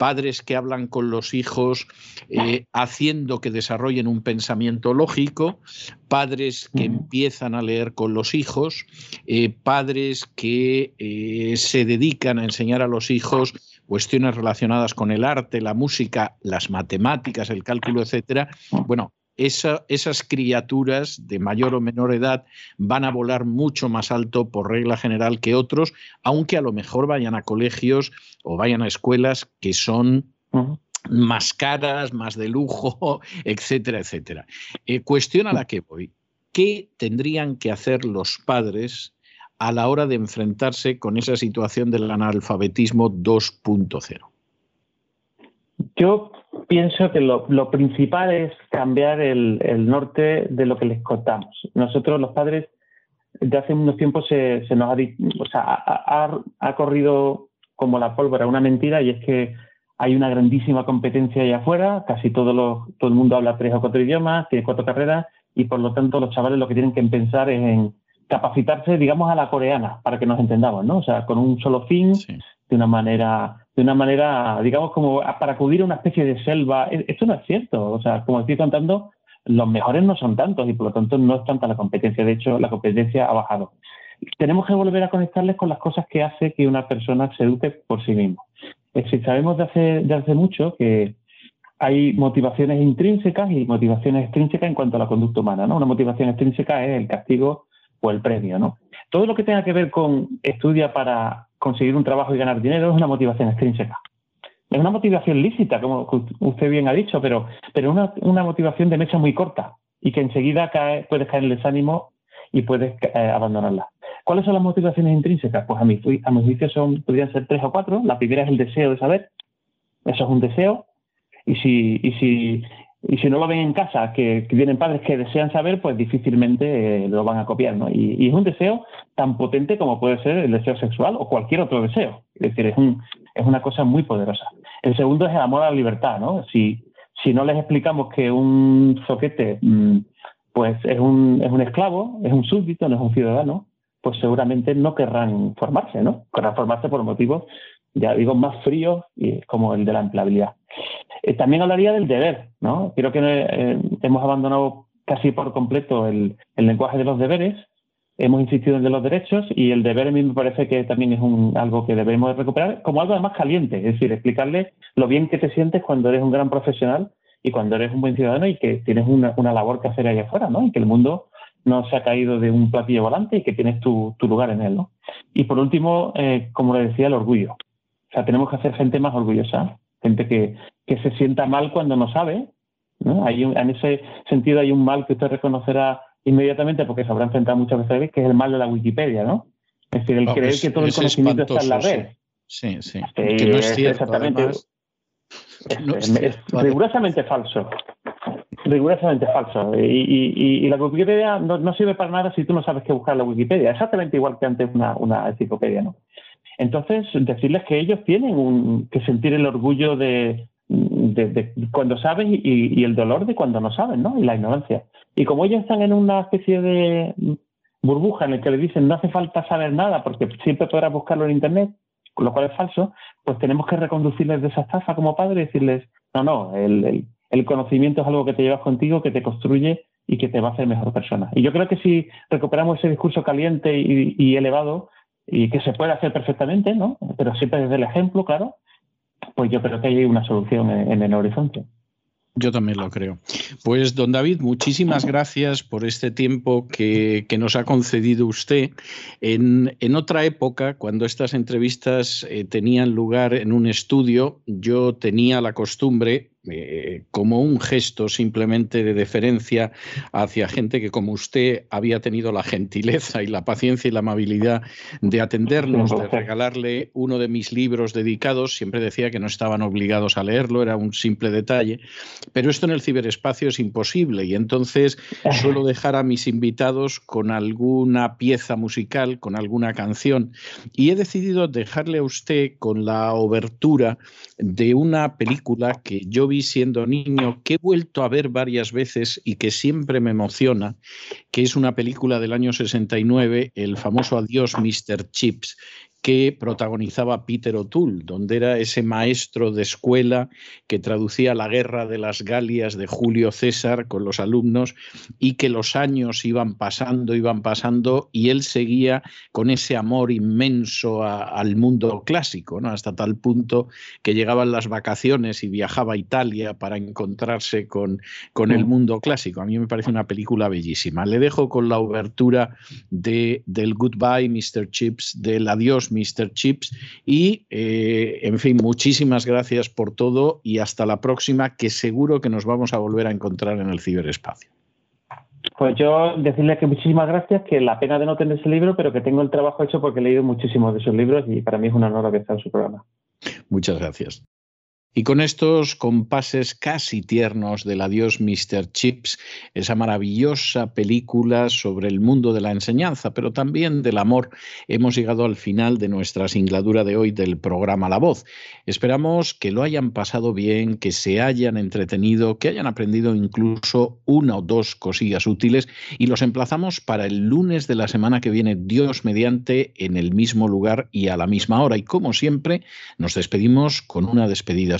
[0.00, 1.86] padres que hablan con los hijos
[2.30, 5.60] eh, haciendo que desarrollen un pensamiento lógico,
[6.08, 8.86] padres que empiezan a leer con los hijos,
[9.26, 13.52] eh, padres que eh, se dedican a enseñar a los hijos
[13.84, 18.48] cuestiones relacionadas con el arte, la música, las matemáticas, el cálculo, etcétera,
[18.86, 22.44] bueno, esas criaturas de mayor o menor edad
[22.76, 27.06] van a volar mucho más alto por regla general que otros, aunque a lo mejor
[27.06, 28.12] vayan a colegios
[28.42, 30.34] o vayan a escuelas que son
[31.08, 34.46] más caras, más de lujo, etcétera, etcétera.
[34.86, 36.12] Eh, cuestión a la que voy.
[36.52, 39.14] ¿Qué tendrían que hacer los padres
[39.58, 44.29] a la hora de enfrentarse con esa situación del analfabetismo 2.0?
[46.00, 46.32] Yo
[46.66, 51.54] pienso que lo, principal es cambiar el, norte de lo que les contamos.
[51.74, 52.70] Nosotros los padres,
[53.38, 54.96] de hace unos tiempos se, nos ha,
[55.38, 59.54] o sea, ha, corrido como la pólvora una mentira y es que
[59.98, 64.00] hay una grandísima competencia allá afuera, casi todo, todo el mundo habla tres o cuatro
[64.00, 67.50] idiomas, tiene cuatro carreras y por lo tanto los chavales lo que tienen que pensar
[67.50, 67.94] es en
[68.26, 70.98] capacitarse, digamos, a la coreana, para que nos entendamos, ¿no?
[70.98, 75.52] O sea, con un solo fin, de una manera, de una manera, digamos, como para
[75.52, 76.88] acudir a una especie de selva.
[76.90, 77.92] E, esto no es cierto.
[77.92, 79.10] O sea, como estoy contando,
[79.44, 82.24] los mejores no son tantos y por lo tanto no es tanta la competencia.
[82.24, 83.72] De hecho, la competencia ha bajado.
[84.38, 87.70] Tenemos que volver a conectarles con las cosas que hace que una persona se eduque
[87.70, 88.42] por sí mismo.
[88.92, 91.14] Es decir, sabemos de hace, de hace mucho que
[91.78, 95.66] hay motivaciones intrínsecas y motivaciones extrínsecas en cuanto a la conducta humana.
[95.66, 95.76] ¿no?
[95.76, 97.66] Una motivación extrínseca es el castigo
[98.00, 98.58] o el premio.
[98.58, 98.76] ¿no?
[99.10, 102.90] Todo lo que tenga que ver con estudia para conseguir un trabajo y ganar dinero
[102.90, 103.98] es una motivación extrínseca.
[104.70, 106.08] Es una motivación lícita, como
[106.38, 110.20] usted bien ha dicho, pero, pero una, una motivación de mecha muy corta y que
[110.20, 112.12] enseguida cae, puedes caer en el desánimo
[112.52, 113.88] y puedes eh, abandonarla.
[114.24, 115.66] ¿Cuáles son las motivaciones intrínsecas?
[115.66, 118.00] Pues a mi, a mi juicio son, podrían ser tres o cuatro.
[118.04, 119.30] La primera es el deseo de saber.
[120.04, 120.86] Eso es un deseo.
[121.46, 122.62] Y si, y si
[123.02, 127.04] y si no lo ven en casa, que, tienen padres que desean saber, pues difícilmente
[127.04, 127.88] eh, lo van a copiar, ¿no?
[127.88, 128.84] Y, es un deseo
[129.14, 132.22] tan potente como puede ser el deseo sexual o cualquier otro deseo.
[132.34, 133.02] Es decir, es, un,
[133.34, 134.44] es una cosa muy poderosa.
[134.82, 136.44] El segundo es el amor a la libertad, ¿no?
[136.52, 136.84] Si,
[137.22, 139.98] si no les explicamos que un soquete mm,
[140.52, 143.66] pues es un, es un esclavo, es un súbdito, no es un ciudadano,
[144.02, 146.24] pues seguramente no querrán formarse, ¿no?
[146.32, 147.44] Querrán formarse por motivos,
[147.94, 150.54] ya digo, más fríos y como el de la empleabilidad.
[151.22, 152.92] Eh, también hablaría del deber, ¿no?
[152.96, 157.56] Creo que eh, hemos abandonado casi por completo el, lenguaje de los deberes,
[158.16, 161.12] hemos insistido en de los derechos y el deber a mí me parece que también
[161.12, 165.28] es un, algo que debemos recuperar como algo más caliente, es decir, explicarle lo bien
[165.28, 167.10] que te sientes cuando eres un gran profesional
[167.42, 170.50] y cuando eres un buen ciudadano y que tienes una, labor que hacer ahí afuera,
[170.50, 170.66] ¿no?
[170.66, 171.28] Y que el mundo
[171.64, 174.76] no se ha caído de un platillo volante y que tienes tu, lugar en él,
[174.76, 174.90] ¿no?
[175.34, 177.52] Y por último, eh, como le decía, el orgullo.
[177.52, 182.12] O sea, tenemos que hacer gente más orgullosa gente que, se sienta mal cuando no
[182.12, 182.48] sabe.
[182.98, 183.24] ¿no?
[183.24, 187.56] Hay en ese sentido hay un mal que usted reconocerá inmediatamente porque se habrá enfrentado
[187.56, 189.46] muchas veces, que es el mal de la Wikipedia, ¿no?
[189.90, 192.06] Es decir, el creer que todo el conocimiento está en la red.
[192.46, 193.00] Sí, sí.
[193.14, 194.48] que no es cierto, exactamente.
[194.48, 197.70] es, rigurosamente falso.
[198.64, 199.72] Rigurosamente falso.
[199.76, 203.24] Y, la Wikipedia no, sirve para nada si tú no sabes qué buscar en la
[203.24, 203.70] Wikipedia.
[203.70, 205.96] Exactamente igual que antes una, una enciclopedia, ¿no?
[206.60, 210.46] Entonces, decirles que ellos tienen que sentir el orgullo de,
[211.70, 214.18] cuando saben y, el dolor de cuando no saben, ¿no?
[214.18, 214.84] Y la ignorancia.
[215.16, 217.14] Y como ellos están en una especie de
[217.82, 221.24] burbuja en la que le dicen no hace falta saber nada porque siempre podrás buscarlo
[221.24, 221.70] en Internet,
[222.18, 222.92] lo cual es falso,
[223.24, 228.02] pues tenemos que reconducirles de esa estafa como padre y decirles, no, no, el, conocimiento
[228.02, 230.66] es algo que te llevas contigo, que te construye y que te va a hacer
[230.66, 231.30] mejor persona.
[231.34, 234.90] Y yo creo que si recuperamos ese discurso caliente y elevado,
[235.26, 236.98] y que se puede hacer perfectamente, ¿no?
[237.16, 238.56] Pero siempre desde el ejemplo, claro,
[239.34, 241.64] pues yo creo que hay una solución en, el horizonte.
[242.36, 243.18] Yo también lo creo.
[243.64, 248.70] Pues, don David, muchísimas gracias por este tiempo que, nos ha concedido usted.
[249.20, 255.52] En, otra época, cuando estas entrevistas eh, tenían lugar en un estudio, yo tenía la
[255.52, 259.72] costumbre, eh, como un gesto simplemente de deferencia
[260.12, 264.62] hacia gente que como usted había tenido la gentileza y la paciencia y la amabilidad
[265.02, 270.16] de atendernos, de regalarle uno de mis libros dedicados, siempre decía que no estaban obligados
[270.16, 271.80] a leerlo, era un simple detalle,
[272.32, 274.96] pero esto en el ciberespacio es imposible y entonces
[275.42, 280.32] suelo dejar a mis invitados con alguna pieza musical, con alguna canción.
[280.72, 283.98] Y he decidido dejarle a usted con la obertura
[284.38, 289.20] de una película que yo vi siendo niño, que he vuelto a ver varias veces
[289.24, 290.76] y que siempre me emociona,
[291.30, 295.10] que es una película del año 69, el famoso Adiós Mr.
[295.10, 295.58] Chips,
[296.02, 300.30] que protagonizaba Peter O'Toole, donde era ese maestro de escuela
[300.66, 304.74] que traducía la guerra de las Galias de Julio César con los alumnos
[305.18, 311.02] y que los años iban pasando, iban pasando y él seguía con ese amor inmenso
[311.02, 312.70] al mundo clásico, ¿no?
[312.70, 313.68] hasta tal punto
[314.02, 318.00] que llegaban las vacaciones y viajaba a Italia para encontrarse con,
[318.32, 318.68] con el mm.
[318.68, 319.42] mundo clásico.
[319.42, 321.04] A mí me parece una película bellísima.
[321.04, 322.56] Le dejo con la obertura
[322.90, 324.70] de, del Goodbye, Mr.
[324.70, 326.32] Chips, del Adiós, Mr.
[326.32, 326.76] Chips.
[327.04, 332.28] Y, eh, en fin, muchísimas gracias por todo y hasta la próxima, que seguro que
[332.28, 334.50] nos vamos a volver a encontrar en el ciberespacio.
[335.58, 338.92] Pues yo decirle que muchísimas gracias, que la pena de no tener ese libro, pero
[338.92, 341.68] que tengo el trabajo hecho porque he leído muchísimos de esos libros y para mí
[341.68, 342.84] es un honor haber estado en su programa.
[343.48, 344.24] Muchas gracias.
[344.92, 348.72] Y con estos compases casi tiernos del adiós Mr.
[348.72, 349.20] Chips,
[349.54, 354.30] esa maravillosa película sobre el mundo de la enseñanza, pero también del amor,
[354.66, 358.24] hemos llegado al final de nuestra singladura de hoy del programa La Voz.
[358.66, 364.38] Esperamos que lo hayan pasado bien, que se hayan entretenido, que hayan aprendido incluso una
[364.38, 365.68] o dos cosillas útiles
[365.98, 370.12] y los emplazamos para el lunes de la semana que viene, Dios mediante, en el
[370.12, 371.76] mismo lugar y a la misma hora.
[371.76, 372.62] Y como siempre,
[372.98, 374.79] nos despedimos con una despedida